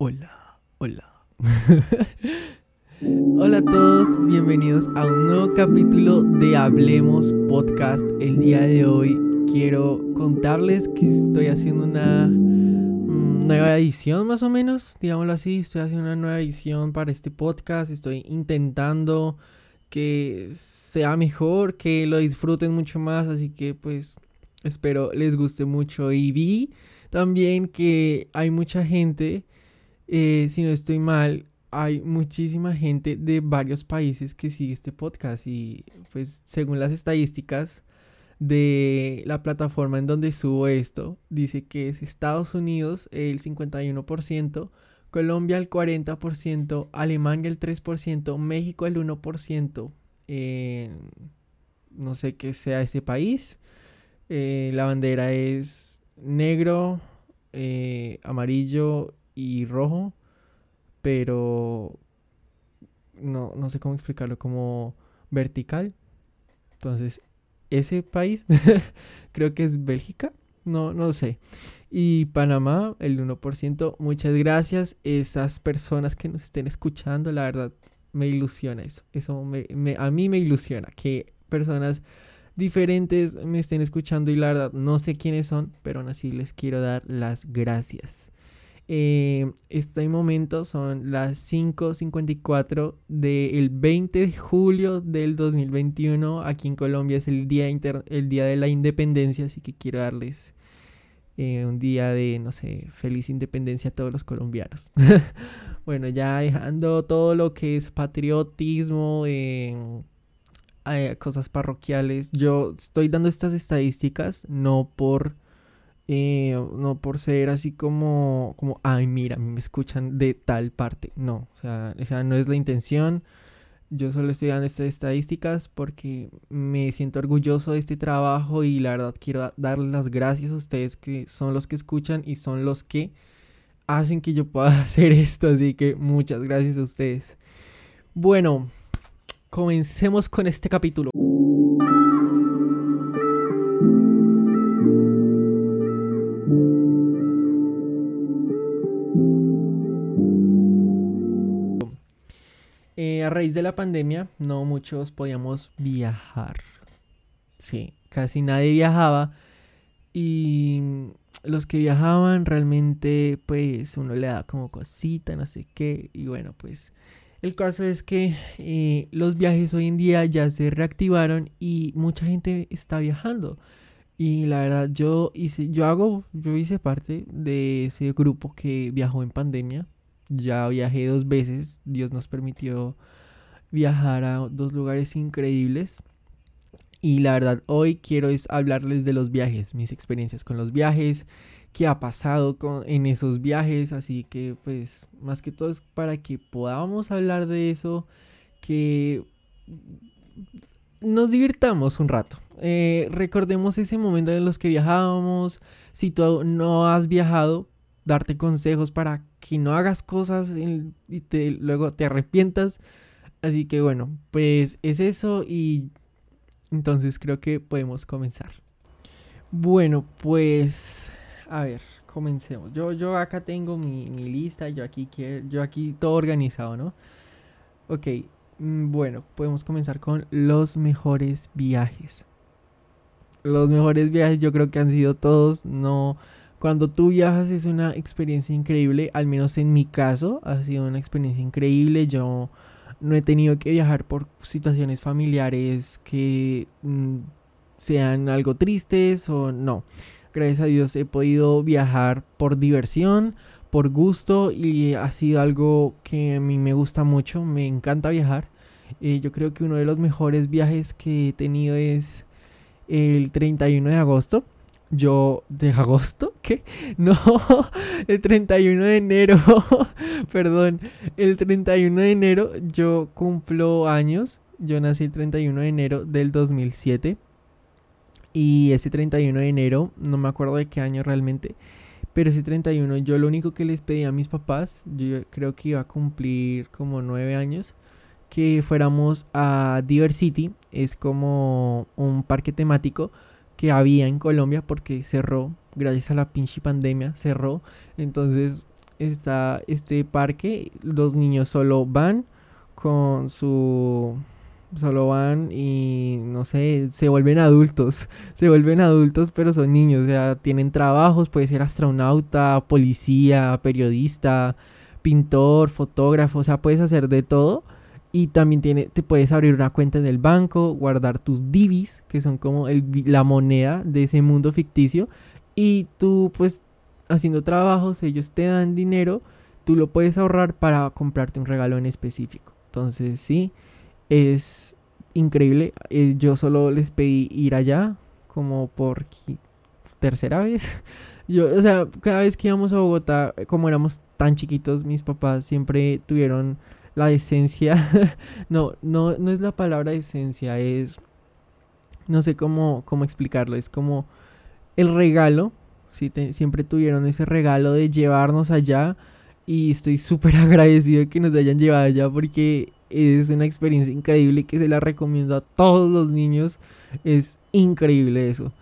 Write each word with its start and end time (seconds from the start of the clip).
Hola, 0.00 0.60
hola. 0.78 1.12
hola 3.36 3.58
a 3.58 3.64
todos, 3.64 4.26
bienvenidos 4.28 4.86
a 4.94 5.04
un 5.04 5.26
nuevo 5.26 5.52
capítulo 5.54 6.22
de 6.22 6.56
Hablemos 6.56 7.32
Podcast. 7.48 8.04
El 8.20 8.38
día 8.38 8.60
de 8.60 8.86
hoy 8.86 9.18
quiero 9.50 10.00
contarles 10.14 10.86
que 10.86 11.08
estoy 11.08 11.48
haciendo 11.48 11.82
una 11.82 12.28
mm, 12.28 13.48
nueva 13.48 13.76
edición 13.76 14.28
más 14.28 14.44
o 14.44 14.48
menos, 14.48 14.94
digámoslo 15.00 15.32
así. 15.32 15.58
Estoy 15.58 15.82
haciendo 15.82 16.04
una 16.04 16.14
nueva 16.14 16.38
edición 16.38 16.92
para 16.92 17.10
este 17.10 17.32
podcast. 17.32 17.90
Estoy 17.90 18.24
intentando 18.28 19.36
que 19.88 20.52
sea 20.54 21.16
mejor, 21.16 21.76
que 21.76 22.06
lo 22.06 22.18
disfruten 22.18 22.70
mucho 22.70 23.00
más. 23.00 23.26
Así 23.26 23.50
que 23.50 23.74
pues 23.74 24.20
espero 24.62 25.10
les 25.12 25.34
guste 25.34 25.64
mucho. 25.64 26.12
Y 26.12 26.30
vi 26.30 26.70
también 27.10 27.66
que 27.66 28.28
hay 28.32 28.52
mucha 28.52 28.84
gente, 28.84 29.44
eh, 30.08 30.48
si 30.50 30.62
no 30.62 30.70
estoy 30.70 30.98
mal, 30.98 31.46
hay 31.70 32.00
muchísima 32.00 32.74
gente 32.74 33.16
de 33.16 33.40
varios 33.40 33.84
países 33.84 34.34
que 34.34 34.48
sigue 34.48 34.72
este 34.72 34.90
podcast 34.90 35.46
y 35.46 35.84
pues 36.12 36.42
según 36.46 36.80
las 36.80 36.92
estadísticas 36.92 37.82
de 38.38 39.22
la 39.26 39.42
plataforma 39.42 39.98
en 39.98 40.06
donde 40.06 40.32
subo 40.32 40.66
esto, 40.66 41.18
dice 41.28 41.66
que 41.66 41.88
es 41.90 42.02
Estados 42.02 42.54
Unidos 42.54 43.08
el 43.12 43.40
51%, 43.40 44.70
Colombia 45.10 45.58
el 45.58 45.68
40%, 45.68 46.88
Alemania 46.92 47.50
el 47.50 47.60
3%, 47.60 48.38
México 48.38 48.86
el 48.86 48.96
1%. 48.96 49.92
no 51.90 52.14
sé 52.14 52.36
qué 52.36 52.52
sea 52.54 52.80
ese 52.80 53.02
país. 53.02 53.58
Eh, 54.30 54.70
la 54.74 54.84
bandera 54.84 55.32
es 55.32 56.02
negro, 56.16 57.00
eh, 57.52 58.20
amarillo 58.22 59.14
y 59.38 59.66
rojo, 59.66 60.12
pero 61.00 61.96
no, 63.14 63.52
no 63.56 63.70
sé 63.70 63.78
cómo 63.78 63.94
explicarlo, 63.94 64.36
como 64.36 64.96
vertical. 65.30 65.94
Entonces, 66.72 67.20
ese 67.70 68.02
país 68.02 68.44
creo 69.32 69.54
que 69.54 69.62
es 69.62 69.84
Bélgica, 69.84 70.32
no, 70.64 70.92
no 70.92 71.12
sé. 71.12 71.38
Y 71.88 72.26
Panamá, 72.26 72.96
el 72.98 73.20
1%. 73.20 73.96
Muchas 74.00 74.34
gracias. 74.34 74.96
Esas 75.04 75.60
personas 75.60 76.16
que 76.16 76.28
nos 76.28 76.42
estén 76.42 76.66
escuchando, 76.66 77.30
la 77.30 77.44
verdad, 77.44 77.72
me 78.12 78.26
ilusiona 78.26 78.82
eso. 78.82 79.02
Eso 79.12 79.44
me, 79.44 79.66
a 79.96 80.10
mí 80.10 80.28
me 80.28 80.38
ilusiona 80.38 80.88
que 80.96 81.32
personas 81.48 82.02
diferentes 82.56 83.36
me 83.36 83.60
estén 83.60 83.82
escuchando 83.82 84.32
y 84.32 84.36
la 84.36 84.48
verdad 84.48 84.72
no 84.72 84.98
sé 84.98 85.14
quiénes 85.14 85.46
son, 85.46 85.76
pero 85.82 86.00
aún 86.00 86.08
así 86.08 86.32
les 86.32 86.52
quiero 86.52 86.80
dar 86.80 87.04
las 87.06 87.46
gracias. 87.52 88.32
Eh, 88.90 89.52
este 89.68 90.08
momento 90.08 90.64
son 90.64 91.10
las 91.10 91.52
5.54 91.52 92.94
del 93.06 93.68
20 93.68 94.26
de 94.26 94.32
julio 94.32 95.02
del 95.02 95.36
2021. 95.36 96.40
Aquí 96.40 96.68
en 96.68 96.76
Colombia 96.76 97.18
es 97.18 97.28
el 97.28 97.46
día, 97.46 97.68
el 97.68 98.28
día 98.30 98.46
de 98.46 98.56
la 98.56 98.66
independencia, 98.66 99.44
así 99.44 99.60
que 99.60 99.74
quiero 99.74 99.98
darles 99.98 100.54
eh, 101.36 101.66
un 101.66 101.78
día 101.78 102.08
de, 102.08 102.38
no 102.38 102.50
sé, 102.50 102.88
feliz 102.94 103.28
independencia 103.28 103.90
a 103.90 103.94
todos 103.94 104.10
los 104.10 104.24
colombianos. 104.24 104.88
bueno, 105.84 106.08
ya 106.08 106.38
dejando 106.38 107.04
todo 107.04 107.34
lo 107.34 107.52
que 107.52 107.76
es 107.76 107.90
patriotismo, 107.90 109.24
eh, 109.26 109.76
cosas 111.18 111.50
parroquiales. 111.50 112.32
Yo 112.32 112.74
estoy 112.76 113.08
dando 113.08 113.28
estas 113.28 113.52
estadísticas 113.52 114.46
no 114.48 114.90
por 114.96 115.36
eh, 116.10 116.58
no 116.74 116.98
por 116.98 117.18
ser 117.18 117.50
así 117.50 117.72
como 117.72 118.54
como 118.56 118.80
ay 118.82 119.06
mira 119.06 119.36
me 119.36 119.60
escuchan 119.60 120.16
de 120.16 120.32
tal 120.32 120.70
parte 120.70 121.12
no 121.16 121.48
o 121.54 121.60
sea, 121.60 122.24
no 122.24 122.34
es 122.34 122.48
la 122.48 122.56
intención. 122.56 123.22
Yo 123.90 124.12
solo 124.12 124.30
estoy 124.30 124.48
dando 124.48 124.66
estas 124.66 124.86
estadísticas 124.86 125.68
porque 125.68 126.30
me 126.50 126.92
siento 126.92 127.20
orgulloso 127.20 127.72
de 127.72 127.78
este 127.78 127.96
trabajo 127.96 128.62
y 128.62 128.80
la 128.80 128.90
verdad 128.90 129.14
quiero 129.18 129.52
darles 129.56 129.90
las 129.90 130.10
gracias 130.10 130.50
a 130.50 130.56
ustedes 130.56 130.96
que 130.96 131.26
son 131.26 131.54
los 131.54 131.66
que 131.66 131.76
escuchan 131.76 132.22
y 132.26 132.36
son 132.36 132.66
los 132.66 132.82
que 132.82 133.12
hacen 133.86 134.20
que 134.20 134.34
yo 134.34 134.44
pueda 134.46 134.68
hacer 134.82 135.12
esto 135.12 135.48
así 135.48 135.72
que 135.74 135.94
muchas 135.94 136.42
gracias 136.42 136.76
a 136.78 136.82
ustedes. 136.82 137.38
Bueno 138.14 138.68
comencemos 139.50 140.28
con 140.28 140.46
este 140.46 140.68
capítulo. 140.68 141.10
A 153.28 153.30
raíz 153.30 153.54
de 153.54 153.62
la 153.62 153.76
pandemia, 153.76 154.28
no 154.38 154.64
muchos 154.64 155.12
podíamos 155.12 155.70
viajar. 155.78 156.56
Sí, 157.58 157.94
casi 158.08 158.42
nadie 158.42 158.72
viajaba. 158.72 159.32
Y 160.12 160.82
los 161.44 161.66
que 161.66 161.78
viajaban 161.78 162.46
realmente, 162.46 163.38
pues 163.46 163.96
uno 163.96 164.14
le 164.14 164.26
da 164.28 164.42
como 164.44 164.70
cosita, 164.70 165.36
no 165.36 165.46
sé 165.46 165.66
qué. 165.74 166.10
Y 166.12 166.26
bueno, 166.26 166.54
pues 166.56 166.92
el 167.42 167.54
caso 167.54 167.84
es 167.84 168.02
que 168.02 168.34
eh, 168.58 169.08
los 169.12 169.36
viajes 169.36 169.74
hoy 169.74 169.86
en 169.86 169.96
día 169.96 170.24
ya 170.24 170.50
se 170.50 170.70
reactivaron 170.70 171.50
y 171.60 171.92
mucha 171.94 172.26
gente 172.26 172.66
está 172.70 172.98
viajando. 172.98 173.58
Y 174.16 174.46
la 174.46 174.62
verdad, 174.62 174.88
yo 174.90 175.30
hice, 175.34 175.70
yo 175.70 175.84
hago, 175.84 176.24
yo 176.32 176.56
hice 176.56 176.78
parte 176.78 177.24
de 177.30 177.86
ese 177.86 178.12
grupo 178.12 178.54
que 178.54 178.90
viajó 178.92 179.22
en 179.22 179.30
pandemia. 179.30 179.86
Ya 180.28 180.68
viajé 180.68 181.06
dos 181.06 181.26
veces. 181.28 181.80
Dios 181.84 182.12
nos 182.12 182.28
permitió 182.28 182.96
viajar 183.70 184.24
a 184.24 184.36
dos 184.50 184.72
lugares 184.72 185.16
increíbles. 185.16 186.02
Y 187.00 187.20
la 187.20 187.32
verdad, 187.32 187.62
hoy 187.66 187.96
quiero 187.96 188.28
es 188.28 188.46
hablarles 188.50 189.04
de 189.04 189.12
los 189.12 189.30
viajes, 189.30 189.74
mis 189.74 189.92
experiencias 189.92 190.42
con 190.42 190.56
los 190.56 190.72
viajes, 190.72 191.26
qué 191.72 191.86
ha 191.86 192.00
pasado 192.00 192.58
con, 192.58 192.82
en 192.88 193.06
esos 193.06 193.40
viajes. 193.40 193.92
Así 193.92 194.24
que 194.24 194.56
pues 194.64 195.08
más 195.20 195.40
que 195.40 195.52
todo 195.52 195.70
es 195.70 195.80
para 195.80 196.16
que 196.16 196.38
podamos 196.38 197.10
hablar 197.12 197.46
de 197.46 197.70
eso, 197.70 198.06
que 198.60 199.24
nos 201.00 201.30
divirtamos 201.30 202.00
un 202.00 202.08
rato. 202.08 202.38
Eh, 202.60 203.08
recordemos 203.12 203.78
ese 203.78 203.98
momento 203.98 204.32
en 204.32 204.44
los 204.44 204.58
que 204.58 204.68
viajábamos. 204.68 205.60
Si 205.92 206.10
tú 206.10 206.42
no 206.44 206.88
has 206.88 207.06
viajado, 207.06 207.68
darte 208.04 208.36
consejos 208.36 208.90
para 208.90 209.24
que 209.40 209.58
no 209.58 209.74
hagas 209.74 210.02
cosas 210.02 210.52
y 210.56 211.20
te, 211.20 211.50
luego 211.50 211.92
te 211.92 212.06
arrepientas. 212.06 212.80
Así 213.42 213.66
que 213.66 213.80
bueno, 213.80 214.10
pues 214.30 214.78
es 214.82 215.00
eso 215.00 215.44
y 215.46 215.90
entonces 216.70 217.18
creo 217.18 217.40
que 217.40 217.60
podemos 217.60 218.04
comenzar. 218.04 218.50
Bueno, 219.50 220.04
pues 220.22 221.10
a 221.48 221.64
ver, 221.64 221.80
comencemos. 222.06 222.72
Yo, 222.72 222.92
yo 222.92 223.16
acá 223.16 223.40
tengo 223.40 223.78
mi, 223.78 224.06
lista, 224.08 224.68
yo 224.68 224.84
aquí, 224.84 225.06
quiero, 225.06 225.46
yo 225.48 225.62
aquí 225.62 225.94
todo 225.98 226.12
organizado, 226.12 226.76
¿no? 226.76 226.92
Ok, 227.88 228.06
mm, 228.58 228.90
bueno, 228.90 229.24
podemos 229.34 229.64
comenzar 229.64 229.98
con 230.00 230.26
los 230.30 230.76
mejores 230.76 231.48
viajes. 231.54 232.26
Los 233.44 233.70
mejores 233.70 234.10
viajes 234.10 234.40
yo 234.40 234.52
creo 234.52 234.70
que 234.70 234.78
han 234.78 234.90
sido 234.90 235.14
todos, 235.14 235.64
no... 235.64 236.16
Cuando 236.58 236.88
tú 236.88 237.08
viajas 237.08 237.50
es 237.50 237.64
una 237.64 237.92
experiencia 237.92 238.54
increíble, 238.54 239.10
al 239.14 239.26
menos 239.26 239.58
en 239.58 239.72
mi 239.72 239.84
caso 239.84 240.40
ha 240.44 240.62
sido 240.62 240.86
una 240.86 240.98
experiencia 240.98 241.42
increíble. 241.42 242.08
Yo 242.08 242.50
no 243.00 243.14
he 243.14 243.22
tenido 243.22 243.58
que 243.58 243.70
viajar 243.70 244.04
por 244.04 244.26
situaciones 244.42 245.00
familiares 245.00 246.00
que 246.02 246.66
mm, 246.82 247.18
sean 247.76 248.28
algo 248.28 248.56
tristes 248.56 249.28
o 249.28 249.52
no 249.52 249.84
gracias 250.38 250.60
a 250.60 250.66
Dios 250.66 250.94
he 250.96 251.04
podido 251.04 251.62
viajar 251.62 252.22
por 252.36 252.58
diversión, 252.58 253.34
por 253.70 253.88
gusto 253.88 254.50
y 254.50 254.94
ha 254.94 255.10
sido 255.10 255.40
algo 255.40 255.94
que 256.02 256.36
a 256.36 256.40
mí 256.40 256.58
me 256.58 256.72
gusta 256.72 257.04
mucho, 257.04 257.44
me 257.44 257.66
encanta 257.66 258.10
viajar. 258.10 258.48
Eh, 259.00 259.20
yo 259.20 259.32
creo 259.32 259.52
que 259.52 259.64
uno 259.64 259.76
de 259.76 259.84
los 259.84 259.98
mejores 259.98 260.48
viajes 260.48 260.94
que 260.94 261.28
he 261.28 261.32
tenido 261.32 261.74
es 261.74 262.24
el 262.88 263.30
31 263.30 263.90
de 263.90 263.96
agosto. 263.96 264.44
Yo, 264.90 265.44
¿de 265.48 265.70
agosto? 265.76 266.34
¿Qué? 266.42 266.62
No, 266.96 267.16
el 268.06 268.20
31 268.20 268.84
de 268.84 268.96
enero, 268.96 269.36
perdón, 270.32 270.80
el 271.16 271.36
31 271.36 272.00
de 272.00 272.10
enero 272.10 272.52
yo 272.72 273.08
cumplo 273.14 273.88
años. 273.88 274.40
Yo 274.58 274.80
nací 274.80 275.04
el 275.04 275.12
31 275.12 275.60
de 275.60 275.68
enero 275.68 276.04
del 276.04 276.32
2007. 276.32 277.16
Y 278.32 278.72
ese 278.72 278.90
31 278.90 279.38
de 279.40 279.48
enero, 279.48 279.90
no 279.96 280.18
me 280.18 280.28
acuerdo 280.28 280.56
de 280.56 280.66
qué 280.66 280.80
año 280.80 281.02
realmente, 281.02 281.54
pero 282.12 282.28
ese 282.30 282.42
31 282.42 282.98
yo 282.98 283.16
lo 283.18 283.26
único 283.26 283.52
que 283.52 283.64
les 283.64 283.80
pedí 283.80 284.04
a 284.04 284.12
mis 284.12 284.28
papás, 284.28 284.84
yo 284.84 285.24
creo 285.30 285.54
que 285.54 285.70
iba 285.70 285.80
a 285.80 285.84
cumplir 285.84 286.68
como 286.68 287.00
nueve 287.00 287.36
años, 287.36 287.74
que 288.28 288.62
fuéramos 288.62 289.26
a 289.32 289.82
Diversity, 289.84 290.52
es 290.70 290.94
como 290.94 291.88
un 291.96 292.22
parque 292.22 292.52
temático 292.52 293.10
que 293.58 293.72
había 293.72 294.06
en 294.06 294.20
Colombia 294.20 294.62
porque 294.64 295.02
cerró, 295.02 295.50
gracias 295.74 296.12
a 296.12 296.14
la 296.14 296.30
pinche 296.30 296.60
pandemia, 296.60 297.14
cerró. 297.16 297.60
Entonces 297.96 298.62
está 299.00 299.62
este 299.66 300.04
parque, 300.04 300.70
los 300.80 301.16
niños 301.16 301.48
solo 301.48 301.84
van 301.84 302.24
con 302.76 303.28
su 303.28 304.16
solo 304.76 305.08
van 305.08 305.50
y 305.50 306.18
no 306.22 306.44
sé, 306.44 306.88
se 306.92 307.08
vuelven 307.08 307.40
adultos, 307.40 308.08
se 308.34 308.48
vuelven 308.48 308.80
adultos 308.80 309.32
pero 309.32 309.52
son 309.52 309.72
niños, 309.72 310.04
o 310.04 310.06
sea, 310.06 310.36
tienen 310.36 310.70
trabajos, 310.70 311.28
puede 311.28 311.48
ser 311.48 311.60
astronauta, 311.60 312.64
policía, 312.68 313.58
periodista, 313.60 314.54
pintor, 315.02 315.68
fotógrafo, 315.68 316.38
o 316.38 316.44
sea, 316.44 316.62
puedes 316.62 316.80
hacer 316.80 317.08
de 317.08 317.24
todo 317.24 317.64
y 318.10 318.28
también 318.28 318.62
tiene, 318.62 318.86
te 318.86 319.02
puedes 319.02 319.32
abrir 319.32 319.54
una 319.54 319.70
cuenta 319.70 319.98
en 319.98 320.06
el 320.06 320.18
banco, 320.18 320.72
guardar 320.72 321.18
tus 321.18 321.52
divis, 321.52 322.02
que 322.08 322.20
son 322.20 322.38
como 322.38 322.68
el, 322.68 322.84
la 323.04 323.24
moneda 323.24 323.82
de 323.84 324.04
ese 324.04 324.22
mundo 324.22 324.52
ficticio 324.52 325.08
y 325.54 325.86
tú 325.98 326.32
pues 326.36 326.62
haciendo 327.08 327.42
trabajos, 327.42 328.02
ellos 328.02 328.30
te 328.30 328.44
dan 328.46 328.74
dinero, 328.74 329.22
tú 329.64 329.76
lo 329.76 329.88
puedes 329.88 330.16
ahorrar 330.18 330.54
para 330.54 330.88
comprarte 330.90 331.40
un 331.40 331.46
regalo 331.46 331.78
en 331.78 331.86
específico. 331.86 332.52
Entonces, 332.66 333.20
sí, 333.20 333.52
es 334.08 334.76
increíble. 335.14 335.72
Eh, 335.90 336.14
yo 336.16 336.36
solo 336.36 336.70
les 336.70 336.90
pedí 336.90 337.28
ir 337.30 337.54
allá 337.54 337.96
como 338.28 338.68
por 338.68 339.06
tercera 340.00 340.38
vez. 340.40 340.82
Yo, 341.28 341.54
o 341.54 341.60
sea, 341.60 341.86
cada 342.00 342.20
vez 342.20 342.38
que 342.38 342.48
íbamos 342.48 342.72
a 342.72 342.78
Bogotá, 342.78 343.34
como 343.48 343.68
éramos 343.68 344.00
tan 344.16 344.34
chiquitos, 344.34 344.84
mis 344.84 345.02
papás 345.02 345.44
siempre 345.44 346.00
tuvieron 346.06 346.56
la 346.98 347.06
decencia. 347.06 347.88
no, 348.48 348.74
no, 348.82 349.16
no 349.16 349.30
es 349.30 349.40
la 349.40 349.52
palabra 349.52 349.92
decencia, 349.92 350.58
es. 350.58 351.00
No 352.06 352.22
sé 352.22 352.36
cómo, 352.36 352.82
cómo 352.84 353.04
explicarlo. 353.04 353.56
Es 353.56 353.68
como 353.68 354.06
el 354.76 354.94
regalo. 354.94 355.52
siempre 355.90 356.64
tuvieron 356.64 357.06
ese 357.06 357.24
regalo 357.24 357.72
de 357.72 357.90
llevarnos 357.90 358.50
allá. 358.50 358.96
Y 359.46 359.70
estoy 359.70 359.98
súper 359.98 360.36
agradecido 360.36 361.00
de 361.00 361.08
que 361.08 361.20
nos 361.20 361.34
hayan 361.34 361.58
llevado 361.58 361.84
allá 361.84 362.10
porque 362.10 362.72
es 362.90 363.30
una 363.30 363.44
experiencia 363.44 363.92
increíble 363.92 364.44
que 364.44 364.58
se 364.58 364.68
la 364.68 364.80
recomiendo 364.80 365.36
a 365.36 365.40
todos 365.40 365.90
los 365.90 366.08
niños. 366.08 366.58
Es 367.04 367.38
increíble 367.52 368.30
eso. 368.30 368.52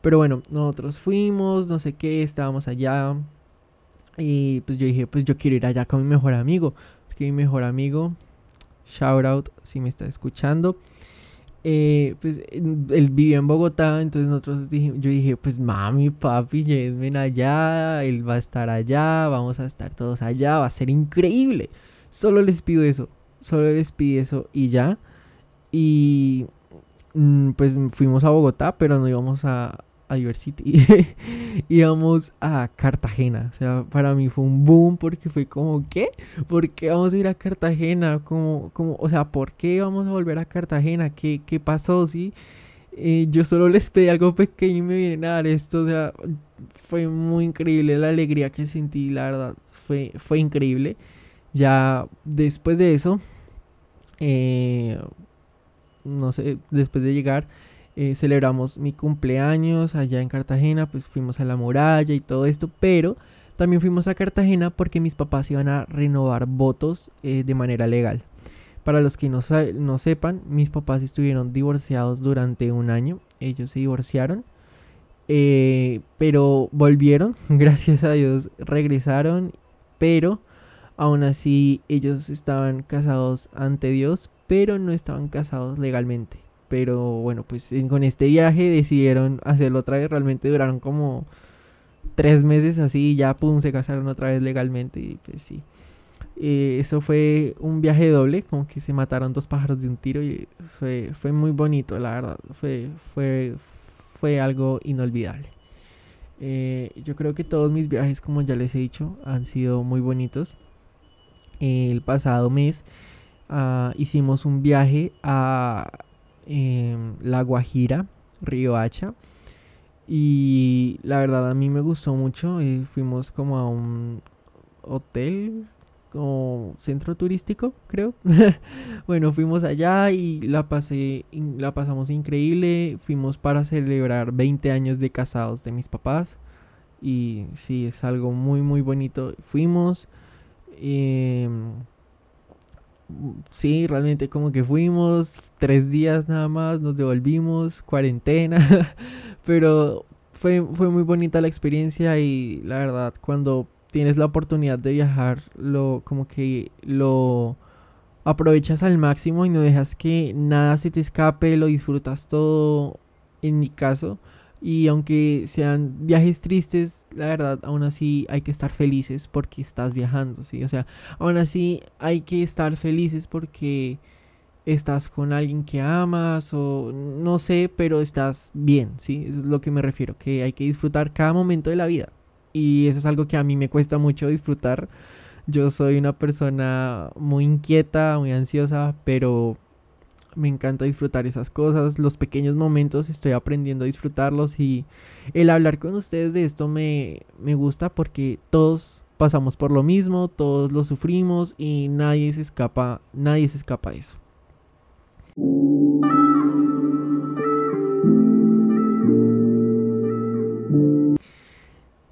Pero 0.00 0.18
bueno, 0.18 0.42
nosotros 0.50 0.98
fuimos, 0.98 1.68
no 1.68 1.78
sé 1.78 1.94
qué, 1.94 2.22
estábamos 2.22 2.68
allá. 2.68 3.16
Y 4.16 4.60
pues 4.60 4.78
yo 4.78 4.86
dije, 4.86 5.06
pues 5.06 5.24
yo 5.24 5.36
quiero 5.36 5.56
ir 5.56 5.66
allá 5.66 5.86
con 5.86 6.02
mi 6.02 6.08
mejor 6.08 6.34
amigo. 6.34 6.74
Porque 7.14 7.26
mi 7.26 7.32
mejor 7.32 7.62
amigo, 7.62 8.12
shout 8.84 9.24
out 9.24 9.48
si 9.62 9.78
me 9.78 9.88
está 9.88 10.04
escuchando. 10.04 10.76
Eh, 11.62 12.16
pues 12.20 12.40
él 12.50 13.10
vivía 13.10 13.38
en 13.38 13.46
Bogotá, 13.46 14.02
entonces 14.02 14.28
nosotros 14.28 14.68
dije, 14.68 14.92
yo 14.98 15.10
dije, 15.10 15.36
pues 15.36 15.60
mami, 15.60 16.10
papi, 16.10 16.64
llévenme 16.64 17.16
allá, 17.16 18.02
él 18.02 18.28
va 18.28 18.34
a 18.34 18.38
estar 18.38 18.68
allá, 18.68 19.28
vamos 19.28 19.60
a 19.60 19.64
estar 19.64 19.94
todos 19.94 20.22
allá, 20.22 20.58
va 20.58 20.66
a 20.66 20.70
ser 20.70 20.90
increíble. 20.90 21.70
Solo 22.10 22.42
les 22.42 22.62
pido 22.62 22.82
eso, 22.82 23.08
solo 23.38 23.72
les 23.72 23.92
pide 23.92 24.18
eso 24.20 24.48
y 24.52 24.68
ya. 24.70 24.98
Y 25.70 26.46
mm, 27.14 27.52
pues 27.52 27.78
fuimos 27.92 28.24
a 28.24 28.30
Bogotá, 28.30 28.76
pero 28.76 28.98
no 28.98 29.08
íbamos 29.08 29.44
a, 29.44 29.84
a 30.14 30.16
Diversity. 30.16 30.74
íbamos 31.68 32.32
a 32.40 32.68
Cartagena. 32.74 33.50
O 33.52 33.56
sea, 33.56 33.84
para 33.90 34.14
mí 34.14 34.28
fue 34.28 34.44
un 34.44 34.64
boom 34.64 34.96
porque 34.96 35.28
fue 35.28 35.46
como, 35.46 35.84
¿qué? 35.88 36.10
¿Por 36.46 36.70
qué 36.70 36.90
vamos 36.90 37.12
a 37.12 37.16
ir 37.16 37.28
a 37.28 37.34
Cartagena? 37.34 38.20
Como, 38.24 38.70
como, 38.72 38.96
o 38.98 39.08
sea, 39.08 39.30
¿por 39.30 39.52
qué 39.52 39.80
vamos 39.80 40.06
a 40.06 40.10
volver 40.10 40.38
a 40.38 40.44
Cartagena? 40.44 41.10
¿Qué, 41.10 41.40
qué 41.46 41.60
pasó? 41.60 42.06
¿Sí? 42.06 42.32
Eh, 42.96 43.26
yo 43.30 43.44
solo 43.44 43.68
les 43.68 43.90
pedí 43.90 44.08
algo 44.08 44.34
pequeño 44.34 44.78
y 44.78 44.82
me 44.82 44.96
vienen 44.96 45.24
a 45.24 45.30
dar 45.30 45.46
esto. 45.46 45.80
O 45.80 45.86
sea, 45.86 46.12
fue 46.88 47.08
muy 47.08 47.44
increíble 47.44 47.98
la 47.98 48.08
alegría 48.08 48.50
que 48.50 48.66
sentí, 48.66 49.10
la 49.10 49.24
verdad. 49.24 49.54
Fue, 49.86 50.12
fue 50.16 50.38
increíble. 50.38 50.96
Ya 51.52 52.06
después 52.24 52.78
de 52.78 52.94
eso, 52.94 53.20
eh, 54.20 54.98
no 56.04 56.32
sé, 56.32 56.58
después 56.70 57.04
de 57.04 57.14
llegar, 57.14 57.46
eh, 57.96 58.14
celebramos 58.14 58.78
mi 58.78 58.92
cumpleaños 58.92 59.94
allá 59.94 60.20
en 60.20 60.28
Cartagena, 60.28 60.86
pues 60.86 61.06
fuimos 61.06 61.40
a 61.40 61.44
la 61.44 61.56
muralla 61.56 62.14
y 62.14 62.20
todo 62.20 62.46
esto, 62.46 62.70
pero 62.80 63.16
también 63.56 63.80
fuimos 63.80 64.08
a 64.08 64.14
Cartagena 64.14 64.70
porque 64.70 65.00
mis 65.00 65.14
papás 65.14 65.50
iban 65.50 65.68
a 65.68 65.84
renovar 65.86 66.46
votos 66.46 67.10
eh, 67.22 67.44
de 67.44 67.54
manera 67.54 67.86
legal. 67.86 68.24
Para 68.82 69.00
los 69.00 69.16
que 69.16 69.28
no, 69.28 69.40
no 69.74 69.98
sepan, 69.98 70.42
mis 70.46 70.70
papás 70.70 71.02
estuvieron 71.02 71.52
divorciados 71.52 72.20
durante 72.20 72.70
un 72.72 72.90
año, 72.90 73.20
ellos 73.40 73.70
se 73.70 73.80
divorciaron, 73.80 74.44
pero 75.26 76.68
volvieron, 76.70 77.34
gracias 77.48 78.04
a 78.04 78.12
Dios 78.12 78.50
regresaron, 78.58 79.52
pero 79.98 80.40
Aún 80.96 81.24
así, 81.24 81.80
ellos 81.88 82.30
estaban 82.30 82.82
casados 82.84 83.50
ante 83.52 83.88
Dios, 83.90 84.30
pero 84.46 84.78
no 84.78 84.92
estaban 84.92 85.28
casados 85.28 85.78
legalmente. 85.78 86.43
Pero 86.68 87.00
bueno, 87.20 87.44
pues 87.44 87.70
con 87.88 88.02
este 88.04 88.26
viaje 88.26 88.70
decidieron 88.70 89.40
hacerlo 89.44 89.80
otra 89.80 89.98
vez. 89.98 90.10
Realmente 90.10 90.48
duraron 90.48 90.80
como 90.80 91.26
tres 92.14 92.44
meses 92.44 92.78
así 92.78 93.12
y 93.12 93.16
ya 93.16 93.34
pum, 93.34 93.60
se 93.60 93.72
casaron 93.72 94.06
otra 94.08 94.28
vez 94.28 94.42
legalmente. 94.42 95.00
Y 95.00 95.18
pues 95.24 95.42
sí. 95.42 95.62
Eh, 96.36 96.78
eso 96.80 97.00
fue 97.00 97.54
un 97.60 97.80
viaje 97.80 98.08
doble, 98.08 98.42
como 98.42 98.66
que 98.66 98.80
se 98.80 98.92
mataron 98.92 99.32
dos 99.32 99.46
pájaros 99.46 99.82
de 99.82 99.88
un 99.88 99.96
tiro 99.96 100.22
y 100.22 100.48
fue, 100.78 101.10
fue 101.14 101.32
muy 101.32 101.52
bonito, 101.52 101.98
la 101.98 102.12
verdad. 102.12 102.38
Fue, 102.60 102.88
fue, 103.14 103.54
fue 104.18 104.40
algo 104.40 104.80
inolvidable. 104.82 105.48
Eh, 106.40 106.90
yo 107.04 107.14
creo 107.14 107.34
que 107.34 107.44
todos 107.44 107.70
mis 107.70 107.88
viajes, 107.88 108.20
como 108.20 108.42
ya 108.42 108.56
les 108.56 108.74
he 108.74 108.78
dicho, 108.78 109.16
han 109.24 109.44
sido 109.44 109.84
muy 109.84 110.00
bonitos 110.00 110.56
el 111.60 112.02
pasado 112.02 112.50
mes 112.50 112.84
ah, 113.48 113.92
hicimos 113.96 114.44
un 114.44 114.62
viaje 114.62 115.12
a 115.22 115.90
em, 116.46 117.16
La 117.22 117.42
Guajira, 117.42 118.06
Río 118.40 118.76
Hacha. 118.76 119.14
Y 120.06 120.98
la 121.02 121.18
verdad 121.18 121.50
a 121.50 121.54
mí 121.54 121.70
me 121.70 121.80
gustó 121.80 122.14
mucho. 122.14 122.60
Eh, 122.60 122.84
fuimos 122.84 123.30
como 123.30 123.58
a 123.58 123.68
un 123.68 124.22
hotel, 124.82 125.64
como 126.10 126.74
centro 126.78 127.14
turístico, 127.16 127.74
creo. 127.86 128.14
bueno, 129.06 129.32
fuimos 129.32 129.64
allá 129.64 130.10
y 130.10 130.40
la 130.42 130.68
pasé, 130.68 131.24
la 131.32 131.72
pasamos 131.74 132.10
increíble. 132.10 132.98
Fuimos 133.02 133.38
para 133.38 133.64
celebrar 133.64 134.32
20 134.32 134.70
años 134.70 134.98
de 134.98 135.10
casados 135.10 135.64
de 135.64 135.72
mis 135.72 135.88
papás. 135.88 136.38
Y 137.00 137.46
sí, 137.54 137.86
es 137.86 138.04
algo 138.04 138.32
muy, 138.32 138.62
muy 138.62 138.80
bonito. 138.80 139.34
Fuimos, 139.38 140.08
y, 140.80 141.46
sí, 143.50 143.86
realmente 143.86 144.28
como 144.28 144.52
que 144.52 144.64
fuimos 144.64 145.42
tres 145.58 145.90
días 145.90 146.28
nada 146.28 146.48
más, 146.48 146.80
nos 146.80 146.96
devolvimos, 146.96 147.82
cuarentena, 147.82 148.58
pero 149.44 150.04
fue, 150.32 150.64
fue 150.72 150.90
muy 150.90 151.02
bonita 151.02 151.40
la 151.40 151.48
experiencia 151.48 152.18
y 152.18 152.62
la 152.64 152.78
verdad 152.78 153.14
cuando 153.20 153.66
tienes 153.90 154.16
la 154.16 154.24
oportunidad 154.24 154.78
de 154.78 154.92
viajar, 154.92 155.40
lo 155.56 156.02
como 156.04 156.26
que 156.26 156.72
lo 156.82 157.56
aprovechas 158.24 158.82
al 158.82 158.98
máximo 158.98 159.46
y 159.46 159.50
no 159.50 159.60
dejas 159.60 159.94
que 159.94 160.32
nada 160.34 160.76
se 160.78 160.90
te 160.90 161.00
escape, 161.00 161.56
lo 161.56 161.66
disfrutas 161.66 162.26
todo. 162.26 162.98
En 163.42 163.58
mi 163.58 163.68
caso, 163.68 164.18
y 164.66 164.88
aunque 164.88 165.44
sean 165.46 166.06
viajes 166.06 166.40
tristes, 166.40 167.04
la 167.14 167.26
verdad, 167.26 167.58
aún 167.64 167.82
así 167.82 168.24
hay 168.30 168.40
que 168.40 168.50
estar 168.50 168.70
felices 168.70 169.28
porque 169.28 169.60
estás 169.60 169.92
viajando, 169.92 170.42
¿sí? 170.42 170.64
O 170.64 170.68
sea, 170.70 170.86
aún 171.18 171.36
así 171.36 171.82
hay 171.98 172.22
que 172.22 172.42
estar 172.42 172.74
felices 172.78 173.26
porque 173.26 173.98
estás 174.64 175.10
con 175.10 175.34
alguien 175.34 175.64
que 175.64 175.82
amas 175.82 176.54
o 176.54 176.92
no 176.94 177.38
sé, 177.38 177.70
pero 177.76 178.00
estás 178.00 178.52
bien, 178.54 178.92
¿sí? 178.96 179.26
Eso 179.28 179.40
es 179.40 179.44
lo 179.44 179.60
que 179.60 179.70
me 179.70 179.82
refiero, 179.82 180.16
que 180.16 180.42
hay 180.42 180.54
que 180.54 180.64
disfrutar 180.64 181.12
cada 181.12 181.34
momento 181.34 181.68
de 181.68 181.76
la 181.76 181.86
vida. 181.86 182.08
Y 182.54 182.86
eso 182.86 183.00
es 183.00 183.04
algo 183.04 183.28
que 183.28 183.36
a 183.36 183.44
mí 183.44 183.56
me 183.56 183.68
cuesta 183.68 183.98
mucho 183.98 184.28
disfrutar. 184.28 184.88
Yo 185.46 185.68
soy 185.70 185.98
una 185.98 186.18
persona 186.18 187.10
muy 187.16 187.44
inquieta, 187.44 188.18
muy 188.18 188.32
ansiosa, 188.32 188.94
pero 189.04 189.58
me 190.36 190.48
encanta 190.48 190.84
disfrutar 190.84 191.26
esas 191.26 191.50
cosas, 191.50 191.98
los 191.98 192.16
pequeños 192.16 192.56
momentos, 192.56 193.08
estoy 193.08 193.32
aprendiendo 193.32 193.84
a 193.84 193.86
disfrutarlos 193.86 194.58
y 194.58 194.84
el 195.32 195.50
hablar 195.50 195.78
con 195.78 195.94
ustedes 195.94 196.32
de 196.32 196.44
esto 196.44 196.68
me, 196.68 197.22
me 197.38 197.54
gusta 197.54 197.88
porque 197.88 198.38
todos 198.50 199.04
pasamos 199.16 199.56
por 199.56 199.70
lo 199.70 199.82
mismo, 199.82 200.28
todos 200.28 200.72
lo 200.72 200.84
sufrimos 200.84 201.54
y 201.56 201.88
nadie 201.88 202.32
se 202.32 202.40
escapa, 202.40 203.00
nadie 203.12 203.48
se 203.48 203.58
escapa 203.58 203.90
de 203.90 203.98
eso. 203.98 204.16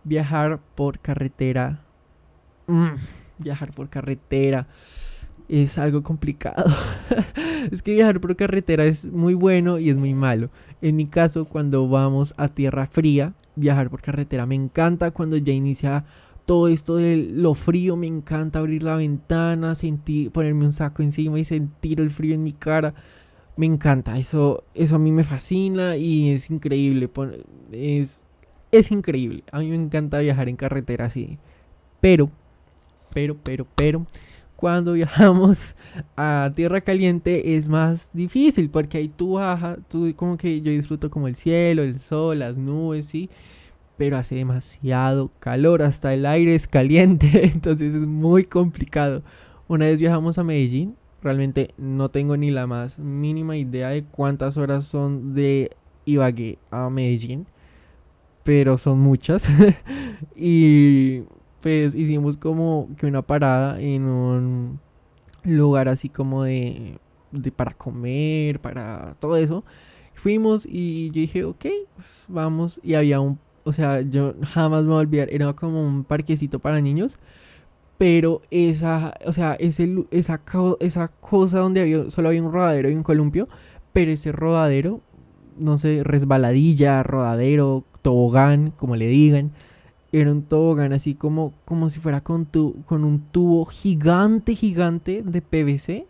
Viajar 0.05 0.61
por 0.75 0.99
carretera. 0.99 1.85
Mm, 2.67 2.97
viajar 3.39 3.73
por 3.73 3.89
carretera 3.89 4.69
es 5.53 5.77
algo 5.77 6.03
complicado. 6.03 6.65
es 7.71 7.83
que 7.83 7.93
viajar 7.93 8.21
por 8.21 8.35
carretera 8.37 8.87
es 8.87 9.05
muy 9.05 9.35
bueno 9.35 9.79
y 9.79 9.91
es 9.91 9.99
muy 9.99 10.15
malo. 10.15 10.49
En 10.81 10.97
mi 10.97 11.07
caso, 11.07 11.45
cuando 11.45 11.87
vamos 11.89 12.33
a 12.39 12.49
tierra 12.49 12.87
fría, 12.87 13.35
viajar 13.55 13.91
por 13.91 14.01
carretera 14.01 14.47
me 14.47 14.55
encanta 14.55 15.11
cuando 15.11 15.37
ya 15.37 15.53
inicia 15.53 16.07
todo 16.47 16.69
esto 16.69 16.97
de 16.97 17.17
lo 17.17 17.53
frío, 17.55 17.97
me 17.97 18.07
encanta 18.07 18.61
abrir 18.61 18.83
la 18.83 18.97
ventana, 18.97 19.75
sentir, 19.75 20.31
ponerme 20.31 20.65
un 20.65 20.73
saco 20.73 21.03
encima 21.03 21.39
y 21.39 21.45
sentir 21.45 22.01
el 22.01 22.11
frío 22.11 22.35
en 22.35 22.43
mi 22.43 22.53
cara. 22.53 22.95
Me 23.55 23.67
encanta, 23.67 24.19
eso, 24.19 24.65
eso 24.73 24.97
a 24.97 24.99
mí 24.99 25.13
me 25.13 25.23
fascina 25.23 25.99
y 25.99 26.31
es 26.31 26.49
increíble. 26.49 27.11
Es, 27.73 28.25
es 28.73 28.91
increíble. 28.91 29.45
A 29.53 29.59
mí 29.59 29.69
me 29.69 29.77
encanta 29.77 30.19
viajar 30.21 30.49
en 30.49 30.57
carretera 30.57 31.05
así. 31.07 31.39
Pero, 32.01 32.31
pero, 33.13 33.37
pero, 33.37 33.67
pero, 33.77 34.07
cuando 34.63 34.93
viajamos 34.93 35.75
a 36.17 36.53
tierra 36.55 36.81
caliente 36.81 37.57
es 37.57 37.69
más 37.69 38.13
difícil 38.13 38.71
porque 38.71 38.99
ahí 38.99 39.09
tú 39.09 39.33
bajas, 39.33 39.81
tú 39.89 40.15
como 40.15 40.37
que 40.37 40.61
yo 40.61 40.71
disfruto 40.71 41.11
como 41.11 41.27
el 41.27 41.35
cielo, 41.35 41.83
el 41.83 41.99
sol, 41.99 42.39
las 42.39 42.57
nubes, 42.57 43.07
sí 43.07 43.29
pero 43.97 44.17
hace 44.17 44.37
demasiado 44.37 45.33
calor, 45.41 45.83
hasta 45.83 46.15
el 46.15 46.27
aire 46.27 46.55
es 46.55 46.69
caliente, 46.69 47.45
entonces 47.53 47.93
es 47.93 48.07
muy 48.07 48.45
complicado. 48.45 49.25
Una 49.67 49.87
vez 49.87 49.99
viajamos 49.99 50.39
a 50.39 50.45
Medellín, 50.45 50.95
realmente 51.23 51.75
no 51.77 52.09
tengo 52.11 52.37
ni 52.37 52.53
la 52.53 52.69
más 52.69 53.01
mínima 53.01 53.57
idea 53.57 53.89
de 53.89 54.05
cuántas 54.05 54.57
horas 54.57 54.87
son 54.87 55.35
de 55.35 55.73
Ibagué 56.05 56.61
a 56.71 56.89
Medellín, 56.89 57.49
pero 58.45 58.79
son 58.79 59.01
muchas. 59.01 59.49
y 60.37 61.23
pues 61.63 61.95
hicimos 61.95 62.37
como 62.37 62.89
que 62.99 63.07
una 63.07 63.23
parada 63.23 63.81
en 63.81 64.05
un 64.05 64.81
lugar 65.45 65.89
así 65.89 66.09
como 66.09 66.45
de, 66.45 66.99
de 67.33 67.53
para 67.53 67.73
comer, 67.75 68.61
para 68.61 69.17
todo 69.21 69.37
eso. 69.37 69.65
Fuimos 70.15 70.67
y 70.67 71.09
yo 71.09 71.21
dije, 71.21 71.45
ok, 71.45 71.67
pues 71.97 72.27
vamos. 72.29 72.81
Y 72.85 72.95
había 72.95 73.21
un 73.21 73.39
o 73.65 73.73
sea, 73.73 74.01
yo 74.01 74.35
jamás 74.43 74.83
me 74.85 74.91
voy 74.91 74.97
a 74.97 75.01
olvidar, 75.01 75.29
era 75.31 75.53
como 75.53 75.87
un 75.87 76.05
parquecito 76.05 76.59
para 76.59 76.81
niños, 76.81 77.19
pero 77.99 78.43
esa, 78.51 79.15
o 79.27 79.33
sea, 79.33 79.55
ese, 79.55 80.05
esa, 80.11 80.41
esa 80.81 81.09
cosa 81.09 81.59
donde 81.61 81.83
había, 81.83 82.11
solo 82.11 82.29
había 82.29 82.43
un 82.43 82.53
rodadero 82.53 82.91
y 82.91 82.95
un 82.95 83.03
columpio, 83.03 83.49
pero 83.93 84.11
ese 84.11 84.33
rodadero, 84.33 85.01
no 85.59 85.79
sé, 85.79 86.03
resbaladilla, 86.05 87.03
rodadero, 87.03 87.85
tobogán, 88.03 88.73
como 88.73 88.97
le 88.97 89.07
digan, 89.07 89.53
era 90.13 90.31
un 90.31 90.43
tobogán 90.43 90.93
así 90.93 91.15
como, 91.15 91.55
como 91.65 91.89
si 91.91 91.99
fuera 92.01 92.21
con, 92.23 92.47
tu, 92.47 92.83
con 92.87 93.05
un 93.05 93.21
tubo 93.33 93.65
gigante, 93.67 94.55
gigante 94.55 95.23
de 95.25 95.43
PVC, 95.43 96.07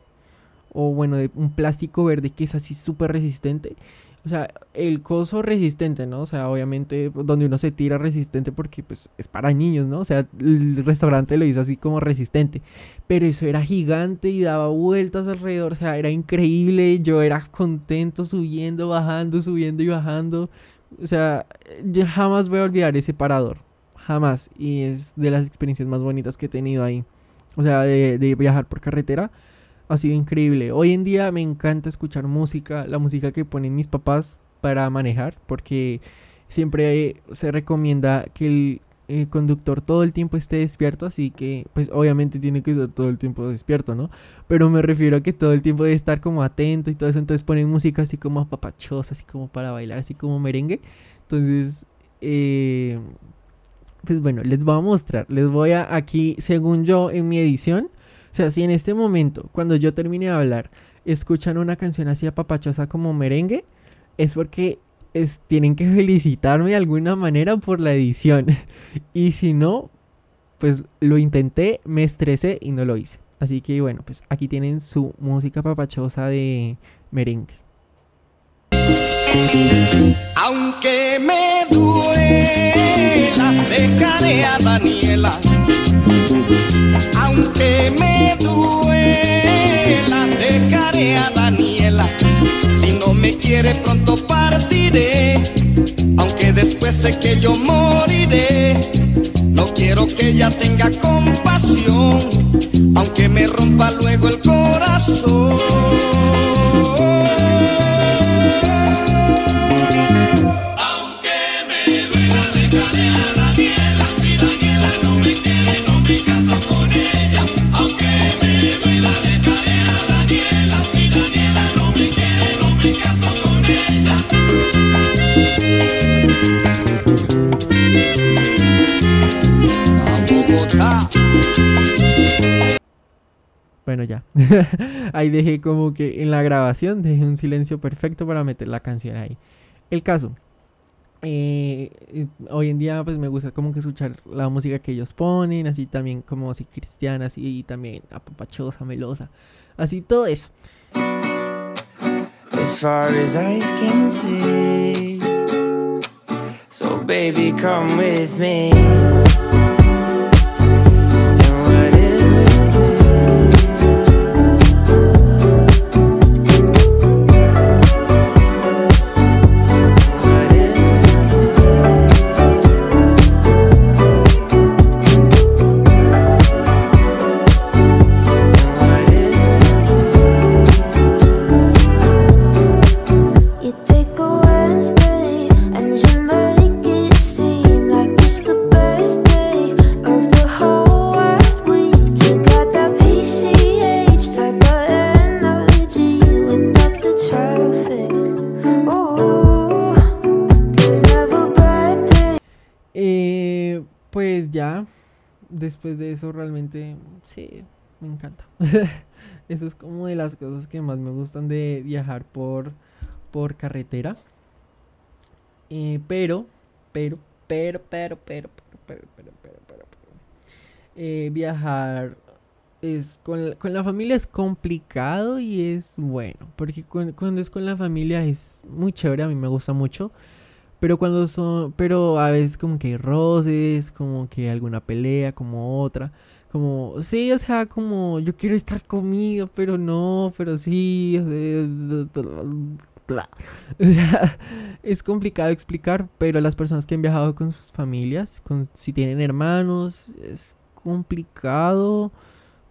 o 0.72 0.92
bueno, 0.92 1.16
de 1.16 1.30
un 1.34 1.50
plástico 1.52 2.04
verde 2.04 2.30
que 2.30 2.44
es 2.44 2.54
así 2.54 2.74
súper 2.74 3.12
resistente 3.12 3.76
o 4.24 4.28
sea, 4.28 4.48
el 4.72 5.02
coso 5.02 5.42
resistente, 5.42 6.06
¿no? 6.06 6.20
O 6.20 6.26
sea, 6.26 6.48
obviamente 6.48 7.10
donde 7.12 7.46
uno 7.46 7.58
se 7.58 7.72
tira 7.72 7.98
resistente 7.98 8.52
porque 8.52 8.84
pues 8.84 9.08
es 9.18 9.26
para 9.26 9.52
niños, 9.52 9.86
¿no? 9.88 9.98
O 9.98 10.04
sea, 10.04 10.28
el 10.38 10.84
restaurante 10.84 11.36
lo 11.36 11.44
hizo 11.44 11.60
así 11.60 11.76
como 11.76 11.98
resistente. 11.98 12.62
Pero 13.08 13.26
eso 13.26 13.46
era 13.46 13.62
gigante 13.62 14.30
y 14.30 14.42
daba 14.42 14.68
vueltas 14.68 15.26
alrededor, 15.26 15.72
o 15.72 15.74
sea, 15.74 15.96
era 15.98 16.08
increíble. 16.10 17.00
Yo 17.00 17.20
era 17.20 17.44
contento 17.50 18.24
subiendo, 18.24 18.88
bajando, 18.88 19.42
subiendo 19.42 19.82
y 19.82 19.88
bajando. 19.88 20.50
O 21.02 21.06
sea, 21.06 21.46
yo 21.84 22.06
jamás 22.06 22.48
voy 22.48 22.60
a 22.60 22.64
olvidar 22.64 22.96
ese 22.96 23.14
parador. 23.14 23.58
Jamás. 24.06 24.50
Y 24.58 24.82
es 24.82 25.14
de 25.16 25.30
las 25.30 25.46
experiencias 25.46 25.88
más 25.88 26.00
bonitas 26.00 26.36
que 26.36 26.46
he 26.46 26.48
tenido 26.48 26.84
ahí. 26.84 27.04
O 27.56 27.62
sea, 27.62 27.82
de, 27.82 28.18
de 28.18 28.34
viajar 28.34 28.66
por 28.66 28.80
carretera 28.80 29.30
ha 29.88 29.96
sido 29.96 30.14
increíble. 30.14 30.72
Hoy 30.72 30.92
en 30.92 31.04
día 31.04 31.30
me 31.32 31.42
encanta 31.42 31.88
escuchar 31.88 32.26
música, 32.26 32.86
la 32.86 32.98
música 32.98 33.32
que 33.32 33.44
ponen 33.44 33.74
mis 33.74 33.88
papás 33.88 34.38
para 34.62 34.88
manejar, 34.88 35.36
porque 35.46 36.00
siempre 36.48 37.22
se 37.32 37.50
recomienda 37.50 38.24
que 38.32 38.46
el, 38.46 38.80
conductor 39.28 39.82
todo 39.82 40.04
el 40.04 40.14
tiempo 40.14 40.38
esté 40.38 40.56
despierto, 40.56 41.04
así 41.04 41.30
que 41.30 41.66
pues 41.74 41.90
obviamente 41.92 42.38
tiene 42.38 42.62
que 42.62 42.70
estar 42.70 42.88
todo 42.88 43.10
el 43.10 43.18
tiempo 43.18 43.46
despierto, 43.46 43.94
¿no? 43.94 44.08
Pero 44.48 44.70
me 44.70 44.80
refiero 44.80 45.18
a 45.18 45.20
que 45.20 45.34
todo 45.34 45.52
el 45.52 45.60
tiempo 45.60 45.84
debe 45.84 45.94
estar 45.94 46.22
como 46.22 46.42
atento 46.42 46.90
y 46.90 46.94
todo 46.94 47.10
eso, 47.10 47.18
entonces 47.18 47.44
ponen 47.44 47.68
música 47.68 48.02
así 48.02 48.16
como 48.16 48.40
apapachosa, 48.40 49.12
así 49.12 49.24
como 49.24 49.48
para 49.48 49.70
bailar, 49.70 49.98
así 49.98 50.14
como 50.14 50.40
merengue. 50.40 50.80
Entonces, 51.24 51.84
eh, 52.22 52.98
pues 54.04 54.20
bueno, 54.20 54.42
les 54.42 54.64
voy 54.64 54.76
a 54.76 54.80
mostrar, 54.80 55.26
les 55.28 55.48
voy 55.48 55.72
a 55.72 55.94
aquí, 55.94 56.36
según 56.38 56.84
yo 56.84 57.10
en 57.10 57.28
mi 57.28 57.38
edición, 57.38 57.90
o 58.30 58.34
sea, 58.34 58.50
si 58.50 58.62
en 58.62 58.70
este 58.70 58.94
momento, 58.94 59.48
cuando 59.52 59.76
yo 59.76 59.94
termine 59.94 60.26
de 60.26 60.32
hablar, 60.32 60.70
escuchan 61.04 61.58
una 61.58 61.76
canción 61.76 62.08
así 62.08 62.26
apapachosa 62.26 62.88
como 62.88 63.12
merengue, 63.12 63.64
es 64.18 64.34
porque 64.34 64.78
tienen 65.46 65.76
que 65.76 65.86
felicitarme 65.86 66.70
de 66.70 66.76
alguna 66.76 67.16
manera 67.16 67.56
por 67.56 67.80
la 67.80 67.92
edición. 67.92 68.46
y 69.12 69.32
si 69.32 69.52
no, 69.52 69.90
pues 70.58 70.84
lo 71.00 71.18
intenté, 71.18 71.80
me 71.84 72.04
estresé 72.04 72.58
y 72.60 72.72
no 72.72 72.84
lo 72.84 72.96
hice. 72.96 73.18
Así 73.38 73.60
que 73.60 73.80
bueno, 73.80 74.02
pues 74.04 74.22
aquí 74.28 74.48
tienen 74.48 74.80
su 74.80 75.14
música 75.18 75.62
papachosa 75.62 76.28
de 76.28 76.78
merengue. 77.10 77.61
Aunque 80.36 81.18
me 81.18 81.66
duela, 81.70 83.64
dejaré 83.66 84.44
a 84.44 84.58
Daniela. 84.58 85.30
Aunque 87.18 87.92
me 87.98 88.36
duela, 88.38 90.26
dejaré 90.38 91.16
a 91.16 91.30
Daniela. 91.30 92.06
Si 92.78 92.92
no 92.92 93.14
me 93.14 93.32
quiere 93.32 93.74
pronto 93.76 94.16
partiré, 94.26 95.42
aunque 96.18 96.52
después 96.52 96.94
sé 96.96 97.18
que 97.18 97.40
yo 97.40 97.54
moriré. 97.54 98.80
No 99.48 99.64
quiero 99.72 100.06
que 100.06 100.28
ella 100.28 100.50
tenga 100.50 100.90
compasión, 100.90 102.18
aunque 102.94 103.30
me 103.30 103.46
rompa 103.46 103.90
luego 103.92 104.28
el 104.28 104.40
corazón. 104.40 105.56
Bueno, 134.02 134.22
ya. 134.34 135.10
ahí 135.12 135.30
dejé 135.30 135.60
como 135.60 135.94
que 135.94 136.22
en 136.22 136.30
la 136.30 136.42
grabación 136.42 137.02
dejé 137.02 137.24
un 137.24 137.36
silencio 137.36 137.80
perfecto 137.80 138.26
para 138.26 138.44
meter 138.44 138.68
la 138.68 138.80
canción 138.80 139.16
ahí. 139.16 139.36
El 139.90 140.02
caso. 140.02 140.34
Eh, 141.24 141.92
hoy 142.50 142.70
en 142.70 142.78
día 142.78 143.04
pues 143.04 143.16
me 143.16 143.28
gusta 143.28 143.52
como 143.52 143.72
que 143.72 143.78
escuchar 143.78 144.16
la 144.28 144.48
música 144.48 144.80
que 144.80 144.90
ellos 144.90 145.12
ponen, 145.12 145.68
así 145.68 145.86
también 145.86 146.20
como 146.20 146.50
así 146.50 146.64
cristiana, 146.64 147.26
así 147.26 147.62
también 147.62 148.02
apapachosa, 148.10 148.84
melosa, 148.84 149.30
así 149.76 150.00
todo 150.00 150.26
eso. 150.26 150.48
So 156.70 156.98
baby 156.98 157.52
come 157.52 157.96
with 157.96 158.38
me. 158.38 159.31
Eso 206.22 206.30
realmente, 206.30 206.94
sí, 207.24 207.64
me 208.00 208.06
encanta. 208.06 208.44
eso 209.48 209.66
es 209.66 209.74
como 209.74 210.06
de 210.06 210.14
las 210.14 210.36
cosas 210.36 210.68
que 210.68 210.80
más 210.80 210.96
me 210.96 211.10
gustan 211.10 211.48
de 211.48 211.82
viajar 211.84 212.24
por, 212.24 212.70
por 213.32 213.56
carretera. 213.56 214.16
pero, 216.06 216.46
pero, 216.92 217.18
pero, 217.48 217.80
pero, 217.90 218.16
pero, 218.24 218.50
pero, 218.86 219.02
pero, 219.16 219.32
pero, 219.42 219.58
pero, 219.66 219.84
eh, 220.94 221.30
viajar 221.32 222.16
es 222.80 223.18
con, 223.24 223.54
con, 223.54 223.72
la 223.72 223.82
familia 223.82 224.14
es 224.14 224.26
complicado 224.28 225.40
y 225.40 225.60
es 225.60 225.94
bueno, 225.96 226.52
porque 226.54 226.84
cuando 226.84 227.40
es 227.40 227.50
con 227.50 227.66
la 227.66 227.76
familia 227.76 228.24
es 228.24 228.62
muy 228.68 228.92
chévere, 228.92 229.24
a 229.24 229.28
mí 229.28 229.34
me 229.34 229.48
gusta 229.48 229.72
mucho, 229.72 230.12
pero 230.82 230.98
cuando 230.98 231.28
son, 231.28 231.72
pero 231.72 232.18
a 232.18 232.32
veces 232.32 232.58
como 232.58 232.76
que 232.76 232.88
hay 232.88 232.96
roces, 232.96 233.92
como 233.92 234.28
que 234.28 234.50
alguna 234.50 234.80
pelea, 234.80 235.32
como 235.32 235.80
otra, 235.80 236.12
como, 236.50 237.02
sí, 237.02 237.30
o 237.32 237.38
sea, 237.38 237.66
como 237.66 238.18
yo 238.18 238.36
quiero 238.36 238.56
estar 238.56 238.82
conmigo, 238.84 239.48
pero 239.54 239.78
no, 239.78 240.32
pero 240.36 240.58
sí, 240.58 241.16
o 241.18 241.24
sea, 243.14 243.28
es 244.82 245.02
complicado 245.04 245.50
explicar, 245.50 246.08
pero 246.18 246.40
las 246.40 246.56
personas 246.56 246.84
que 246.84 246.96
han 246.96 247.02
viajado 247.02 247.34
con 247.36 247.52
sus 247.52 247.70
familias, 247.72 248.40
con, 248.44 248.68
si 248.74 248.92
tienen 248.92 249.20
hermanos, 249.20 250.10
es 250.20 250.56
complicado 250.74 252.10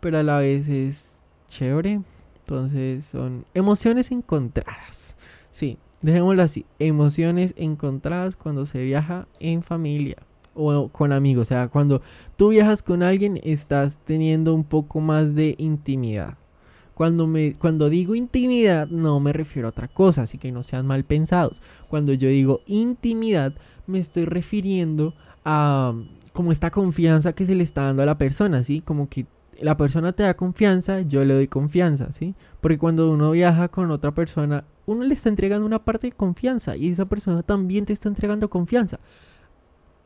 pero 0.02 0.18
a 0.18 0.24
la 0.24 0.40
vez 0.40 0.68
es 0.68 1.24
chévere. 1.48 2.02
Entonces 2.40 3.06
son 3.06 3.46
emociones 3.54 4.12
encontradas. 4.12 5.16
Sí, 5.52 5.78
dejémoslo 6.02 6.44
así. 6.44 6.66
Emociones 6.80 7.54
encontradas 7.58 8.36
cuando 8.36 8.66
se 8.66 8.84
viaja 8.84 9.28
en 9.40 9.64
familia 9.64 10.18
o 10.54 10.90
con 10.90 11.12
amigos. 11.12 11.44
O 11.44 11.50
sea, 11.50 11.68
cuando 11.68 12.02
tú 12.38 12.50
viajas 12.50 12.84
con 12.84 13.04
alguien 13.04 13.40
estás 13.44 14.00
teniendo 14.06 14.54
un 14.54 14.64
poco 14.64 15.00
más 15.00 15.36
de 15.36 15.56
intimidad. 15.58 16.38
Cuando, 16.94 17.26
me, 17.26 17.54
cuando 17.54 17.90
digo 17.90 18.14
intimidad 18.16 18.88
no 18.88 19.20
me 19.20 19.34
refiero 19.34 19.68
a 19.68 19.72
otra 19.72 19.88
cosa, 19.88 20.24
así 20.24 20.38
que 20.38 20.52
no 20.52 20.62
sean 20.62 20.86
mal 20.86 21.04
pensados. 21.04 21.62
Cuando 21.90 22.14
yo 22.14 22.28
digo 22.30 22.62
intimidad 22.68 23.54
me 23.88 24.00
estoy 24.00 24.26
refiriendo 24.26 25.16
a 25.44 25.94
como 26.34 26.52
esta 26.52 26.70
confianza 26.70 27.34
que 27.34 27.46
se 27.46 27.56
le 27.56 27.64
está 27.64 27.86
dando 27.86 28.04
a 28.04 28.06
la 28.06 28.18
persona, 28.18 28.64
¿sí? 28.64 28.82
Como 28.82 29.10
que 29.10 29.26
la 29.60 29.78
persona 29.78 30.14
te 30.14 30.24
da 30.24 30.36
confianza, 30.36 31.02
yo 31.02 31.24
le 31.26 31.34
doy 31.34 31.48
confianza, 31.48 32.12
¿sí? 32.12 32.36
Porque 32.62 32.78
cuando 32.78 33.12
uno 33.12 33.32
viaja 33.32 33.68
con 33.68 33.92
otra 33.92 34.14
persona, 34.14 34.64
uno 34.92 35.04
le 35.04 35.14
está 35.14 35.30
entregando 35.30 35.66
una 35.66 35.84
parte 35.84 36.08
de 36.08 36.14
confianza 36.14 36.76
y 36.76 36.90
esa 36.90 37.06
persona 37.06 37.44
también 37.44 37.86
te 37.86 37.94
está 37.94 38.10
entregando 38.10 38.50
confianza. 38.50 39.00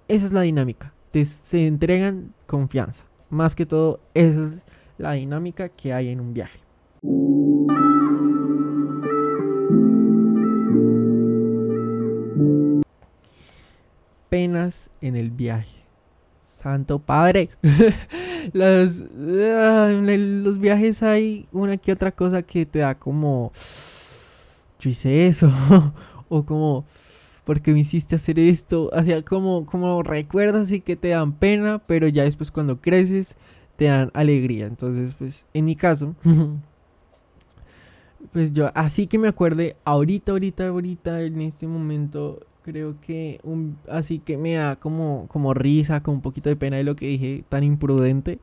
Esa 0.07 0.25
es 0.25 0.31
la 0.31 0.41
dinámica. 0.41 0.93
Te, 1.11 1.25
se 1.25 1.67
entregan 1.67 2.33
confianza. 2.45 3.05
Más 3.29 3.55
que 3.55 3.65
todo, 3.65 3.99
esa 4.13 4.43
es 4.43 4.59
la 4.97 5.13
dinámica 5.13 5.69
que 5.69 5.93
hay 5.93 6.09
en 6.09 6.19
un 6.19 6.33
viaje. 6.33 6.59
Penas 14.29 14.89
en 15.01 15.15
el 15.15 15.31
viaje. 15.31 15.85
Santo 16.43 16.99
Padre. 16.99 17.49
los, 18.53 19.05
en 19.11 20.43
los 20.43 20.59
viajes 20.59 21.03
hay 21.03 21.47
una 21.51 21.77
que 21.77 21.91
otra 21.91 22.11
cosa 22.11 22.41
que 22.41 22.65
te 22.65 22.79
da 22.79 22.95
como, 22.95 23.51
hice 24.89 25.27
eso, 25.27 25.51
o 26.29 26.45
como, 26.45 26.85
¿por 27.43 27.61
qué 27.61 27.73
me 27.73 27.79
hiciste 27.79 28.15
hacer 28.15 28.39
esto? 28.39 28.89
O 28.91 29.03
sea, 29.03 29.21
como, 29.23 29.65
como 29.65 30.03
recuerdas 30.03 30.71
y 30.71 30.81
que 30.81 30.95
te 30.95 31.09
dan 31.09 31.33
pena, 31.33 31.79
pero 31.79 32.07
ya 32.07 32.23
después 32.23 32.51
cuando 32.51 32.81
creces 32.81 33.35
te 33.75 33.85
dan 33.85 34.11
alegría. 34.13 34.65
Entonces, 34.65 35.15
pues, 35.15 35.45
en 35.53 35.65
mi 35.65 35.75
caso, 35.75 36.15
pues 38.33 38.53
yo, 38.53 38.71
así 38.73 39.07
que 39.07 39.17
me 39.17 39.27
acuerde, 39.27 39.75
ahorita, 39.85 40.31
ahorita, 40.31 40.67
ahorita, 40.67 41.21
en 41.21 41.41
este 41.41 41.67
momento, 41.67 42.39
creo 42.63 42.99
que 42.99 43.39
un, 43.43 43.77
así 43.89 44.19
que 44.19 44.37
me 44.37 44.55
da 44.55 44.77
como, 44.77 45.27
como 45.27 45.53
risa, 45.53 46.01
con 46.01 46.15
un 46.15 46.21
poquito 46.21 46.49
de 46.49 46.55
pena 46.55 46.77
de 46.77 46.83
lo 46.83 46.95
que 46.95 47.07
dije, 47.07 47.43
tan 47.47 47.63
imprudente, 47.63 48.39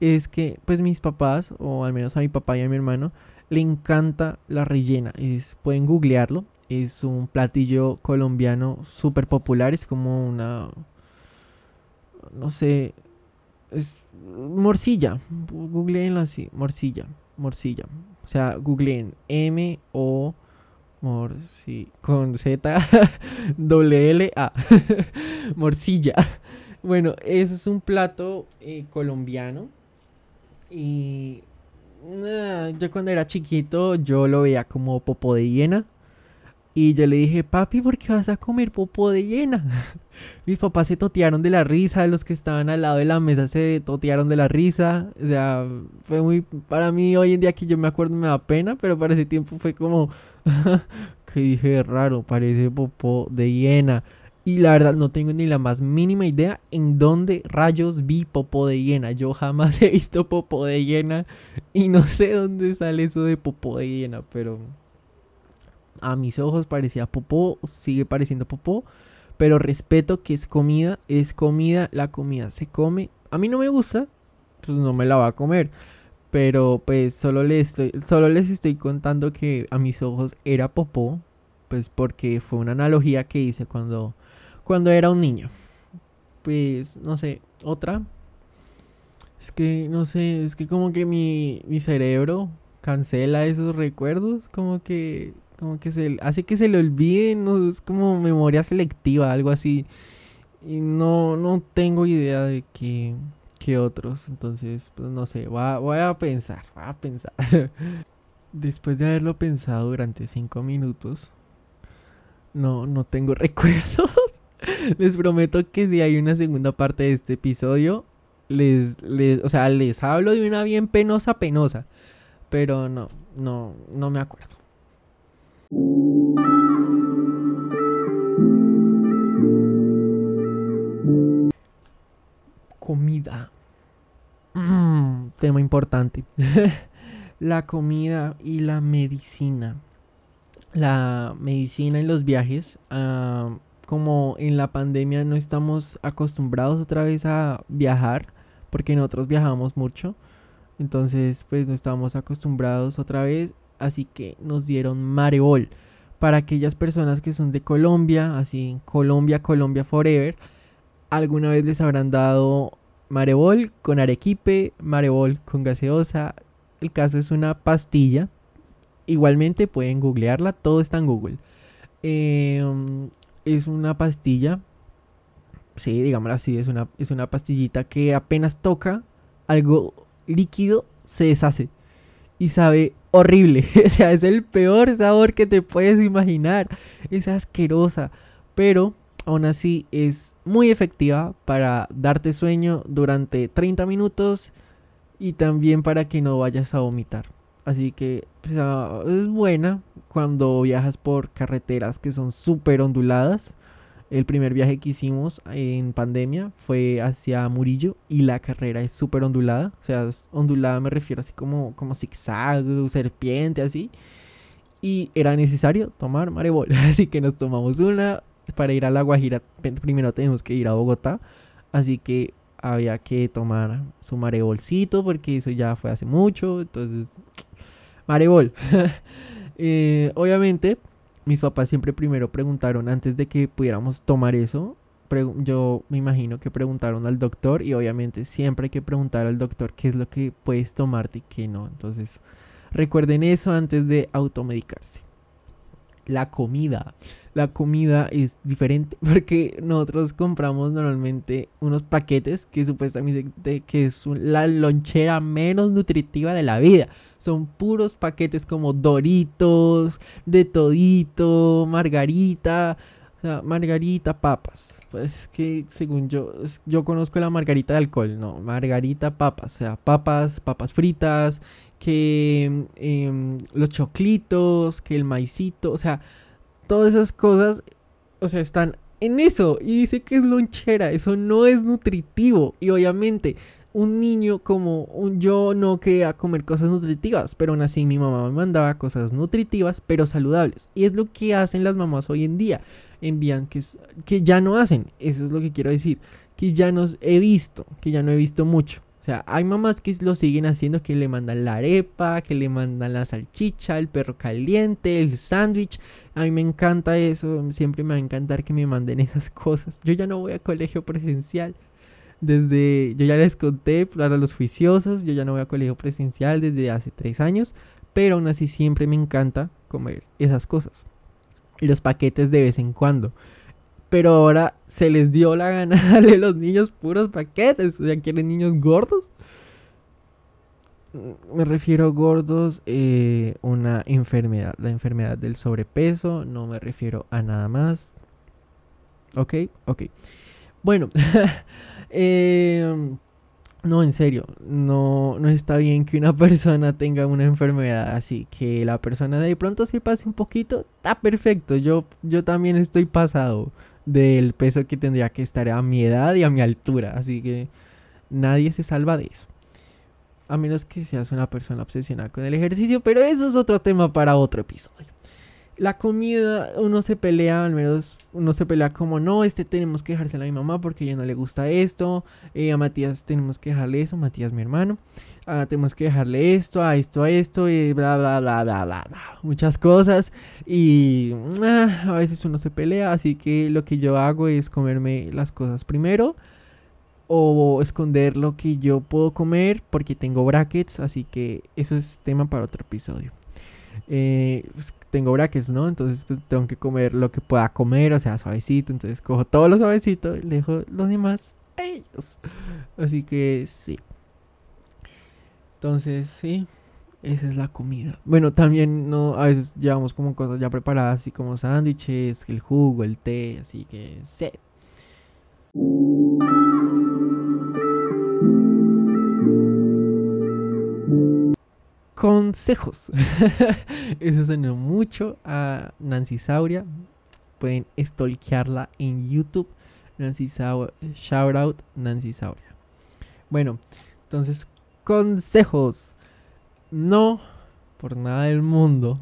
es 0.00 0.28
que 0.28 0.58
pues 0.64 0.80
mis 0.80 1.00
papás, 1.00 1.54
o 1.58 1.84
al 1.84 1.92
menos 1.92 2.16
a 2.16 2.20
mi 2.20 2.28
papá 2.28 2.58
y 2.58 2.62
a 2.62 2.68
mi 2.68 2.76
hermano, 2.76 3.12
le 3.52 3.60
encanta 3.60 4.38
la 4.48 4.64
rellena. 4.64 5.12
Es, 5.18 5.58
pueden 5.62 5.84
googlearlo, 5.84 6.46
es 6.70 7.04
un 7.04 7.26
platillo 7.26 7.98
colombiano 8.00 8.78
súper 8.86 9.26
popular, 9.26 9.74
es 9.74 9.86
como 9.86 10.26
una, 10.26 10.70
no 12.32 12.48
sé, 12.48 12.94
es 13.70 14.06
morcilla, 14.24 15.20
googleenlo 15.50 16.20
así, 16.20 16.48
morcilla, 16.52 17.06
morcilla. 17.36 17.84
O 18.24 18.26
sea, 18.26 18.56
googleen 18.56 19.14
M 19.28 19.78
O 19.92 20.34
Morci 21.02 21.88
con 22.00 22.34
Z 22.36 22.78
W 23.58 24.10
L 24.10 24.32
A 24.34 24.52
morcilla. 25.56 26.14
Bueno, 26.82 27.16
ese 27.22 27.54
es 27.54 27.66
un 27.66 27.82
plato 27.82 28.46
eh, 28.60 28.86
colombiano 28.88 29.68
y 30.70 31.42
yo 32.78 32.90
cuando 32.90 33.10
era 33.10 33.26
chiquito 33.26 33.94
yo 33.94 34.26
lo 34.26 34.42
veía 34.42 34.64
como 34.64 35.00
popo 35.00 35.34
de 35.34 35.48
hiena 35.48 35.84
y 36.74 36.94
yo 36.94 37.06
le 37.06 37.16
dije, 37.16 37.44
papi, 37.44 37.82
¿por 37.82 37.98
qué 37.98 38.12
vas 38.14 38.30
a 38.30 38.38
comer 38.38 38.72
popo 38.72 39.10
de 39.10 39.24
hiena? 39.24 39.62
Mis 40.46 40.56
papás 40.56 40.86
se 40.86 40.96
totearon 40.96 41.42
de 41.42 41.50
la 41.50 41.64
risa, 41.64 42.06
los 42.06 42.24
que 42.24 42.32
estaban 42.32 42.70
al 42.70 42.80
lado 42.80 42.96
de 42.96 43.04
la 43.04 43.20
mesa 43.20 43.46
se 43.46 43.82
totearon 43.84 44.28
de 44.30 44.36
la 44.36 44.48
risa. 44.48 45.10
O 45.22 45.26
sea, 45.26 45.66
fue 46.04 46.22
muy, 46.22 46.40
para 46.40 46.90
mí 46.90 47.14
hoy 47.14 47.34
en 47.34 47.40
día 47.40 47.52
que 47.52 47.66
yo 47.66 47.76
me 47.76 47.88
acuerdo 47.88 48.14
me 48.14 48.26
da 48.26 48.38
pena, 48.38 48.76
pero 48.76 48.96
para 48.96 49.12
ese 49.12 49.26
tiempo 49.26 49.58
fue 49.58 49.74
como, 49.74 50.10
que 51.32 51.40
dije, 51.40 51.82
raro, 51.82 52.22
parece 52.22 52.70
popo 52.70 53.28
de 53.30 53.52
hiena. 53.52 54.02
Y 54.44 54.58
la 54.58 54.72
verdad 54.72 54.94
no 54.94 55.10
tengo 55.10 55.32
ni 55.32 55.46
la 55.46 55.58
más 55.58 55.80
mínima 55.80 56.26
idea 56.26 56.60
en 56.72 56.98
dónde 56.98 57.42
rayos 57.44 58.06
vi 58.06 58.24
popo 58.24 58.66
de 58.66 58.82
hiena. 58.82 59.12
Yo 59.12 59.34
jamás 59.34 59.80
he 59.82 59.90
visto 59.90 60.28
popo 60.28 60.66
de 60.66 60.84
hiena 60.84 61.26
y 61.72 61.88
no 61.88 62.02
sé 62.04 62.32
dónde 62.32 62.74
sale 62.74 63.04
eso 63.04 63.22
de 63.22 63.36
popo 63.36 63.78
de 63.78 63.88
hiena, 63.88 64.22
pero 64.22 64.58
a 66.00 66.16
mis 66.16 66.38
ojos 66.38 66.66
parecía 66.66 67.06
popó, 67.06 67.58
sigue 67.62 68.04
pareciendo 68.04 68.46
popó, 68.46 68.84
pero 69.36 69.58
respeto 69.58 70.22
que 70.22 70.34
es 70.34 70.46
comida, 70.46 70.98
es 71.08 71.32
comida, 71.32 71.88
la 71.92 72.10
comida 72.10 72.50
se 72.50 72.66
come. 72.66 73.10
A 73.30 73.38
mí 73.38 73.48
no 73.48 73.58
me 73.58 73.68
gusta, 73.68 74.08
pues 74.60 74.76
no 74.76 74.92
me 74.92 75.06
la 75.06 75.16
va 75.16 75.28
a 75.28 75.32
comer. 75.32 75.70
Pero 76.30 76.82
pues 76.84 77.14
solo 77.14 77.44
les 77.44 77.68
estoy, 77.68 77.92
solo 78.04 78.28
les 78.28 78.50
estoy 78.50 78.74
contando 78.74 79.32
que 79.32 79.66
a 79.70 79.78
mis 79.78 80.02
ojos 80.02 80.34
era 80.44 80.68
popó, 80.72 81.20
pues 81.68 81.88
porque 81.90 82.40
fue 82.40 82.58
una 82.58 82.72
analogía 82.72 83.24
que 83.24 83.38
hice 83.40 83.66
cuando, 83.66 84.14
cuando 84.64 84.90
era 84.90 85.10
un 85.10 85.20
niño. 85.20 85.50
Pues 86.42 86.96
no 86.96 87.16
sé, 87.16 87.40
otra. 87.64 88.02
Es 89.40 89.52
que 89.52 89.88
no 89.90 90.04
sé, 90.04 90.44
es 90.44 90.56
que 90.56 90.66
como 90.66 90.92
que 90.92 91.04
mi, 91.04 91.62
mi 91.66 91.80
cerebro 91.80 92.48
cancela 92.80 93.46
esos 93.46 93.74
recuerdos, 93.74 94.48
como 94.48 94.82
que 94.82 95.34
como 95.58 95.78
que 95.78 95.92
se 95.92 96.18
hace 96.20 96.42
que 96.42 96.56
se 96.56 96.68
le 96.68 96.78
olviden, 96.78 97.44
no, 97.44 97.68
es 97.68 97.80
como 97.80 98.20
memoria 98.20 98.64
selectiva, 98.64 99.32
algo 99.32 99.50
así. 99.50 99.86
Y 100.66 100.80
no, 100.80 101.36
no 101.36 101.62
tengo 101.74 102.04
idea 102.04 102.42
de 102.42 102.64
qué, 102.72 103.14
qué 103.60 103.78
otros. 103.78 104.28
Entonces, 104.28 104.90
pues 104.94 105.08
no 105.08 105.24
sé, 105.24 105.46
voy 105.46 105.62
a, 105.62 105.78
voy 105.78 105.98
a 105.98 106.18
pensar, 106.18 106.64
voy 106.74 106.84
a 106.84 106.92
pensar. 106.94 107.32
Después 108.52 108.98
de 108.98 109.06
haberlo 109.06 109.38
pensado 109.38 109.88
durante 109.88 110.26
cinco 110.26 110.64
minutos, 110.64 111.30
no, 112.54 112.86
no 112.88 113.04
tengo 113.04 113.34
recuerdos. 113.36 114.10
les 114.98 115.16
prometo 115.16 115.70
que 115.70 115.88
si 115.88 116.00
hay 116.00 116.16
una 116.16 116.36
segunda 116.36 116.72
parte 116.72 117.04
de 117.04 117.12
este 117.12 117.34
episodio, 117.34 118.04
les, 118.48 119.02
les, 119.02 119.42
o 119.44 119.48
sea, 119.48 119.68
les 119.68 120.02
hablo 120.02 120.32
de 120.32 120.46
una 120.46 120.62
bien 120.62 120.88
penosa, 120.88 121.38
penosa. 121.38 121.86
Pero 122.50 122.88
no, 122.88 123.08
no, 123.36 123.74
no 123.94 124.10
me 124.10 124.20
acuerdo. 124.20 124.56
Comida. 132.78 133.50
Mm, 134.54 135.28
tema 135.38 135.60
importante. 135.60 136.24
la 137.40 137.64
comida 137.64 138.36
y 138.42 138.60
la 138.60 138.80
medicina. 138.80 139.76
La 140.74 141.34
medicina 141.38 142.00
y 142.00 142.04
los 142.04 142.24
viajes. 142.24 142.78
Ah, 142.90 143.56
como 143.92 144.36
en 144.38 144.56
la 144.56 144.72
pandemia 144.72 145.22
no 145.22 145.36
estamos 145.36 145.98
acostumbrados 146.00 146.80
otra 146.80 147.04
vez 147.04 147.26
a 147.26 147.62
viajar. 147.68 148.32
Porque 148.70 148.96
nosotros 148.96 149.26
viajamos 149.26 149.76
mucho. 149.76 150.14
Entonces 150.78 151.44
pues 151.46 151.68
no 151.68 151.74
estamos 151.74 152.16
acostumbrados 152.16 152.98
otra 152.98 153.24
vez 153.24 153.54
así 153.78 154.06
que 154.06 154.38
nos 154.40 154.64
dieron 154.64 155.02
Marebol. 155.02 155.68
Para 156.18 156.38
aquellas 156.38 156.74
personas 156.74 157.20
que 157.20 157.34
son 157.34 157.52
de 157.52 157.60
Colombia, 157.60 158.38
así 158.38 158.78
Colombia, 158.86 159.42
Colombia 159.42 159.84
Forever, 159.84 160.36
alguna 161.10 161.50
vez 161.50 161.62
les 161.62 161.82
habrán 161.82 162.10
dado 162.10 162.78
Marebol 163.10 163.72
con 163.82 164.00
arequipe, 164.00 164.72
Marebol 164.78 165.38
con 165.44 165.64
gaseosa. 165.64 166.34
El 166.80 166.92
caso 166.92 167.18
es 167.18 167.30
una 167.30 167.58
pastilla. 167.58 168.30
Igualmente 169.04 169.66
pueden 169.66 170.00
googlearla, 170.00 170.54
todo 170.54 170.80
está 170.80 170.96
en 170.96 171.06
Google. 171.06 171.36
Em, 172.02 173.10
es 173.44 173.66
una 173.66 173.96
pastilla. 173.96 174.60
Sí, 175.76 176.02
digámoslo 176.02 176.34
así, 176.34 176.58
es 176.58 176.68
una, 176.68 176.88
es 176.98 177.10
una 177.10 177.28
pastillita 177.28 177.84
que 177.84 178.14
apenas 178.14 178.56
toca 178.60 179.02
algo 179.46 179.94
líquido 180.26 180.84
se 181.06 181.24
deshace 181.24 181.68
y 182.38 182.48
sabe 182.48 182.94
horrible. 183.10 183.64
o 183.86 183.88
sea, 183.88 184.12
es 184.12 184.22
el 184.22 184.44
peor 184.44 184.96
sabor 184.96 185.34
que 185.34 185.46
te 185.46 185.62
puedes 185.62 186.00
imaginar. 186.00 186.68
Es 187.10 187.28
asquerosa, 187.28 188.10
pero 188.54 188.94
aún 189.24 189.44
así 189.44 189.86
es 189.92 190.34
muy 190.44 190.70
efectiva 190.70 191.34
para 191.44 191.88
darte 191.94 192.32
sueño 192.32 192.82
durante 192.86 193.48
30 193.48 193.86
minutos 193.86 194.52
y 195.18 195.34
también 195.34 195.82
para 195.82 196.08
que 196.08 196.20
no 196.20 196.38
vayas 196.38 196.74
a 196.74 196.80
vomitar. 196.80 197.26
Así 197.64 197.92
que 197.92 198.24
es 199.06 199.28
buena 199.28 199.82
cuando 200.08 200.62
viajas 200.62 200.96
por 200.96 201.30
carreteras 201.30 201.98
que 201.98 202.12
son 202.12 202.32
súper 202.32 202.80
onduladas. 202.80 203.54
El 204.10 204.26
primer 204.26 204.52
viaje 204.52 204.76
que 204.76 204.90
hicimos 204.90 205.40
en 205.46 205.94
pandemia 205.94 206.50
fue 206.54 207.00
hacia 207.00 207.48
Murillo 207.48 207.96
y 208.08 208.22
la 208.22 208.40
carrera 208.40 208.82
es 208.82 208.92
súper 208.92 209.24
ondulada. 209.24 209.72
O 209.80 209.82
sea, 209.82 210.08
ondulada 210.32 210.80
me 210.80 210.90
refiero 210.90 211.20
así 211.20 211.32
como, 211.32 211.74
como 211.76 211.94
zigzag, 211.94 212.64
serpiente, 212.90 213.62
así. 213.62 213.90
Y 214.82 215.10
era 215.14 215.36
necesario 215.36 215.90
tomar 215.96 216.30
marebol. 216.32 216.68
Así 216.72 217.06
que 217.06 217.20
nos 217.20 217.36
tomamos 217.36 217.78
una. 217.78 218.24
Para 218.56 218.72
ir 218.72 218.84
a 218.84 218.90
La 218.90 219.02
Guajira 219.02 219.40
primero 219.80 220.12
tenemos 220.12 220.42
que 220.42 220.54
ir 220.54 220.66
a 220.66 220.72
Bogotá. 220.72 221.20
Así 221.70 221.98
que 221.98 222.34
había 222.62 222.98
que 222.98 223.28
tomar 223.28 223.82
su 224.00 224.16
marebolcito 224.16 225.04
porque 225.04 225.36
eso 225.36 225.50
ya 225.50 225.76
fue 225.76 225.90
hace 225.90 226.06
mucho. 226.06 226.60
Entonces, 226.62 227.08
marebol. 228.06 228.52
Eh, 229.64 230.10
obviamente 230.14 230.78
mis 231.24 231.40
papás 231.40 231.68
siempre 231.68 231.92
primero 231.92 232.30
preguntaron, 232.30 232.88
antes 232.88 233.16
de 233.16 233.26
que 233.26 233.48
pudiéramos 233.48 234.02
tomar 234.02 234.34
eso, 234.34 234.76
yo 235.36 235.82
me 235.88 235.98
imagino 235.98 236.40
que 236.40 236.50
preguntaron 236.50 237.06
al 237.06 237.18
doctor 237.18 237.62
y 237.62 237.74
obviamente 237.74 238.24
siempre 238.24 238.66
hay 238.66 238.70
que 238.70 238.82
preguntar 238.82 239.26
al 239.26 239.38
doctor 239.38 239.74
qué 239.74 239.88
es 239.88 239.94
lo 239.94 240.08
que 240.08 240.32
puedes 240.32 240.74
tomarte 240.74 241.18
y 241.18 241.22
qué 241.28 241.48
no. 241.48 241.66
Entonces, 241.66 242.18
recuerden 242.70 243.22
eso 243.22 243.52
antes 243.52 243.86
de 243.86 244.08
automedicarse. 244.12 245.02
La 246.06 246.30
comida. 246.30 246.94
La 247.34 247.48
comida 247.48 248.08
es 248.12 248.38
diferente 248.44 248.96
porque 249.04 249.58
nosotros 249.62 250.12
compramos 250.12 250.72
normalmente 250.72 251.48
unos 251.60 251.82
paquetes 251.82 252.44
que 252.46 252.64
supuestamente 252.64 253.62
que 253.66 253.86
es 253.86 254.06
la 254.06 254.46
lonchera 254.46 255.20
menos 255.20 255.70
nutritiva 255.70 256.34
de 256.34 256.42
la 256.42 256.58
vida. 256.58 256.88
Son 257.18 257.46
puros 257.46 257.94
paquetes 257.94 258.44
como 258.44 258.72
Doritos, 258.72 260.00
de 260.26 260.44
todito, 260.44 261.66
margarita, 261.68 262.76
o 263.22 263.26
sea, 263.26 263.40
margarita, 263.40 264.20
papas. 264.20 264.80
Pues 264.90 265.28
que 265.32 265.64
según 265.68 266.08
yo, 266.08 266.34
yo 266.66 266.84
conozco 266.84 267.20
la 267.20 267.30
margarita 267.30 267.74
de 267.74 267.78
alcohol, 267.78 268.18
no, 268.18 268.40
margarita, 268.40 269.16
papas, 269.16 269.54
o 269.54 269.58
sea, 269.58 269.76
papas, 269.76 270.40
papas 270.40 270.72
fritas, 270.72 271.40
que 271.78 272.66
em, 272.74 273.38
los 273.54 273.68
choclitos, 273.68 274.80
que 274.80 274.96
el 274.96 275.04
maicito, 275.04 275.70
o 275.70 275.78
sea, 275.78 276.00
todas 276.66 276.94
esas 276.94 277.12
cosas, 277.12 277.62
o 278.18 278.28
sea, 278.28 278.40
están 278.40 278.76
en 278.98 279.20
eso. 279.20 279.58
Y 279.60 279.82
dice 279.82 280.02
que 280.02 280.16
es 280.16 280.24
lonchera, 280.24 280.90
eso 280.90 281.14
no 281.16 281.46
es 281.46 281.62
nutritivo. 281.62 282.56
Y 282.58 282.70
obviamente 282.70 283.36
un 283.72 284.00
niño 284.00 284.38
como 284.38 284.84
un, 284.84 285.20
yo 285.20 285.54
no 285.54 285.80
quería 285.80 286.12
comer 286.12 286.44
cosas 286.44 286.70
nutritivas, 286.70 287.34
pero 287.34 287.52
aún 287.52 287.62
así 287.62 287.86
mi 287.86 287.98
mamá 287.98 288.24
me 288.24 288.32
mandaba 288.32 288.78
cosas 288.78 289.12
nutritivas, 289.12 289.82
pero 289.86 290.06
saludables. 290.06 290.68
Y 290.74 290.84
es 290.84 290.92
lo 290.92 291.10
que 291.12 291.34
hacen 291.34 291.64
las 291.64 291.76
mamás 291.76 292.10
hoy 292.10 292.24
en 292.24 292.38
día. 292.38 292.60
Envían 293.00 293.46
que, 293.46 293.60
que 294.04 294.22
ya 294.22 294.40
no 294.40 294.56
hacen, 294.56 294.86
eso 294.98 295.24
es 295.24 295.30
lo 295.30 295.40
que 295.40 295.52
quiero 295.52 295.70
decir, 295.70 295.98
que 296.36 296.52
ya 296.52 296.70
nos 296.70 296.98
he 297.00 297.18
visto, 297.18 297.66
que 297.80 297.90
ya 297.90 298.02
no 298.02 298.12
he 298.12 298.16
visto 298.16 298.44
mucho. 298.44 298.82
O 299.00 299.04
sea, 299.04 299.24
hay 299.26 299.42
mamás 299.42 299.80
que 299.80 299.96
lo 300.00 300.14
siguen 300.14 300.46
haciendo, 300.46 300.80
que 300.80 300.94
le 300.94 301.08
mandan 301.08 301.44
la 301.44 301.56
arepa, 301.56 302.20
que 302.20 302.36
le 302.36 302.48
mandan 302.48 302.92
la 302.92 303.04
salchicha, 303.04 303.76
el 303.76 303.88
perro 303.88 304.16
caliente, 304.16 305.00
el 305.00 305.16
sándwich. 305.16 305.80
A 306.14 306.22
mí 306.22 306.30
me 306.30 306.40
encanta 306.40 306.96
eso, 306.96 307.50
siempre 307.50 307.82
me 307.82 307.94
va 307.94 307.96
a 307.96 307.98
encantar 307.98 308.44
que 308.44 308.52
me 308.52 308.64
manden 308.64 309.00
esas 309.00 309.28
cosas. 309.28 309.80
Yo 309.82 309.92
ya 309.94 310.06
no 310.06 310.20
voy 310.20 310.32
a 310.32 310.38
colegio 310.38 310.84
presencial 310.84 311.56
desde, 312.22 312.94
yo 312.96 313.04
ya 313.04 313.16
les 313.16 313.36
conté 313.36 313.84
para 313.84 314.16
los 314.16 314.32
juiciosos, 314.32 315.02
yo 315.04 315.12
ya 315.12 315.24
no 315.24 315.32
voy 315.32 315.40
a 315.40 315.46
colegio 315.46 315.74
presencial 315.74 316.40
desde 316.40 316.70
hace 316.70 316.92
tres 316.92 317.20
años, 317.20 317.54
pero 317.92 318.14
aún 318.14 318.28
así 318.28 318.46
siempre 318.46 318.86
me 318.86 318.94
encanta 318.94 319.50
comer 319.68 320.04
esas 320.20 320.46
cosas. 320.46 320.86
Los 321.60 321.80
paquetes 321.80 322.30
de 322.30 322.42
vez 322.42 322.58
en 322.60 322.72
cuando. 322.72 323.10
Pero 323.90 324.10
ahora 324.10 324.54
se 324.66 324.88
les 324.88 325.10
dio 325.10 325.36
la 325.36 325.50
gana 325.50 325.76
darle 325.92 326.14
a 326.14 326.18
los 326.18 326.36
niños 326.36 326.70
puros 326.70 327.08
paquetes. 327.10 327.78
O 327.80 327.84
sea, 327.84 328.00
¿quieren 328.00 328.28
niños 328.28 328.54
gordos? 328.54 329.10
Mm, 330.92 331.36
me 331.36 331.44
refiero 331.44 331.86
a 331.86 331.88
gordos, 331.88 332.62
eh, 332.66 333.34
una 333.42 333.82
enfermedad, 333.84 334.54
la 334.58 334.70
enfermedad 334.70 335.18
del 335.18 335.34
sobrepeso, 335.34 336.24
no 336.24 336.46
me 336.46 336.60
refiero 336.60 337.06
a 337.10 337.20
nada 337.20 337.48
más. 337.48 337.96
Ok, 339.16 339.34
ok. 339.66 339.82
Bueno, 340.62 340.90
eh, 341.90 342.94
no, 343.64 343.82
en 343.82 343.92
serio, 343.92 344.24
no, 344.46 345.18
no 345.18 345.28
está 345.28 345.56
bien 345.56 345.84
que 345.84 345.96
una 345.98 346.14
persona 346.16 346.76
tenga 346.76 347.06
una 347.06 347.24
enfermedad 347.24 347.94
así, 347.94 348.26
que 348.30 348.64
la 348.64 348.80
persona 348.80 349.20
de 349.20 349.36
pronto 349.36 349.66
se 349.66 349.80
pase 349.80 350.06
un 350.06 350.14
poquito, 350.14 350.66
está 350.76 351.00
perfecto, 351.00 351.56
yo, 351.56 351.84
yo 352.02 352.24
también 352.24 352.56
estoy 352.56 352.86
pasado 352.86 353.52
del 353.86 354.32
peso 354.34 354.66
que 354.66 354.76
tendría 354.76 355.08
que 355.10 355.22
estar 355.22 355.48
a 355.48 355.60
mi 355.62 355.84
edad 355.84 356.14
y 356.14 356.22
a 356.22 356.30
mi 356.30 356.40
altura, 356.40 356.94
así 356.96 357.22
que 357.22 357.48
nadie 358.10 358.52
se 358.52 358.62
salva 358.62 358.96
de 358.96 359.08
eso. 359.10 359.26
A 360.28 360.36
menos 360.36 360.64
que 360.64 360.84
seas 360.84 361.12
una 361.12 361.28
persona 361.28 361.62
obsesionada 361.62 362.08
con 362.08 362.24
el 362.24 362.34
ejercicio, 362.34 362.80
pero 362.80 363.02
eso 363.02 363.28
es 363.28 363.34
otro 363.34 363.60
tema 363.60 363.92
para 363.92 364.16
otro 364.16 364.40
episodio 364.42 364.91
la 365.56 365.76
comida, 365.76 366.52
uno 366.56 366.82
se 366.82 366.96
pelea, 366.96 367.44
al 367.44 367.52
menos 367.52 367.98
uno 368.12 368.32
se 368.32 368.46
pelea 368.46 368.72
como, 368.72 369.00
no, 369.00 369.22
este 369.22 369.44
tenemos 369.44 369.82
que 369.82 369.92
dejárselo 369.92 370.24
a 370.24 370.26
mi 370.26 370.32
mamá 370.32 370.60
porque 370.60 370.84
ella 370.84 370.96
no 370.96 371.04
le 371.04 371.14
gusta 371.14 371.48
esto, 371.48 372.04
eh, 372.34 372.52
a 372.52 372.56
Matías 372.56 373.04
tenemos 373.04 373.38
que 373.38 373.50
dejarle 373.50 373.82
eso, 373.82 373.96
Matías 373.96 374.32
mi 374.32 374.42
hermano, 374.42 374.78
ah, 375.26 375.46
tenemos 375.48 375.74
que 375.74 375.84
dejarle 375.84 376.34
esto, 376.34 376.62
a 376.62 376.76
esto, 376.76 377.02
a 377.02 377.10
esto, 377.10 377.48
y 377.48 377.72
bla, 377.74 377.98
bla, 377.98 378.20
bla, 378.20 378.42
bla, 378.42 378.64
bla, 378.64 378.84
bla, 378.88 379.18
muchas 379.22 379.58
cosas, 379.58 380.12
y 380.46 381.14
ah, 381.42 381.84
a 381.86 381.92
veces 381.92 382.24
uno 382.24 382.38
se 382.38 382.50
pelea, 382.50 382.92
así 382.92 383.14
que 383.14 383.50
lo 383.50 383.64
que 383.64 383.78
yo 383.78 383.98
hago 383.98 384.28
es 384.28 384.48
comerme 384.48 385.10
las 385.12 385.32
cosas 385.32 385.64
primero, 385.64 386.16
o 387.14 387.60
esconder 387.60 388.16
lo 388.16 388.38
que 388.38 388.56
yo 388.56 388.80
puedo 388.80 389.10
comer 389.10 389.62
porque 389.68 389.94
tengo 389.94 390.24
brackets, 390.24 390.80
así 390.80 391.04
que 391.04 391.42
eso 391.56 391.76
es 391.76 392.00
tema 392.02 392.24
para 392.24 392.44
otro 392.44 392.62
episodio. 392.62 393.12
Eh, 393.88 394.48
pues, 394.54 394.74
tengo 394.90 395.12
brackets, 395.12 395.50
¿no? 395.50 395.68
Entonces 395.68 396.04
pues 396.04 396.20
tengo 396.28 396.46
que 396.46 396.56
comer 396.56 396.94
lo 396.94 397.10
que 397.10 397.20
pueda 397.20 397.48
comer, 397.50 397.92
o 397.92 398.00
sea, 398.00 398.18
suavecito. 398.18 398.72
Entonces 398.72 399.00
cojo 399.00 399.24
todo 399.24 399.48
lo 399.48 399.58
suavecito 399.58 400.16
y 400.16 400.20
dejo 400.20 400.62
los 400.70 400.88
demás 400.88 401.34
a 401.56 401.64
ellos. 401.64 402.18
Así 402.76 403.02
que 403.02 403.44
sí. 403.46 403.78
Entonces, 405.54 406.08
sí. 406.08 406.46
Esa 407.02 407.28
es 407.28 407.36
la 407.36 407.48
comida. 407.48 407.98
Bueno, 408.04 408.32
también 408.32 408.88
no, 408.88 409.14
a 409.14 409.26
veces 409.26 409.54
llevamos 409.56 409.92
como 409.92 410.14
cosas 410.14 410.38
ya 410.38 410.48
preparadas, 410.50 411.00
así 411.00 411.10
como 411.10 411.36
sándwiches, 411.36 412.28
el 412.28 412.38
jugo, 412.38 412.84
el 412.84 412.96
té, 412.96 413.38
así 413.40 413.64
que 413.64 414.00
sí 414.06 414.30
consejos. 422.02 422.90
Eso 424.00 424.24
suena 424.24 424.52
mucho 424.52 425.18
a 425.24 425.72
Nancy 425.78 426.18
Sauria. 426.18 426.64
Pueden 427.38 427.64
stalkearla 427.78 428.68
en 428.76 429.08
YouTube. 429.08 429.46
Nancy 429.98 430.26
Sauria. 430.26 430.72
Shout 430.94 431.36
out 431.36 431.62
Nancy 431.76 432.12
Sauria. 432.12 432.56
Bueno, 433.30 433.60
entonces, 434.02 434.48
consejos. 434.82 435.94
No, 436.72 437.20
por 437.76 437.96
nada 437.96 438.24
del 438.24 438.42
mundo, 438.42 438.98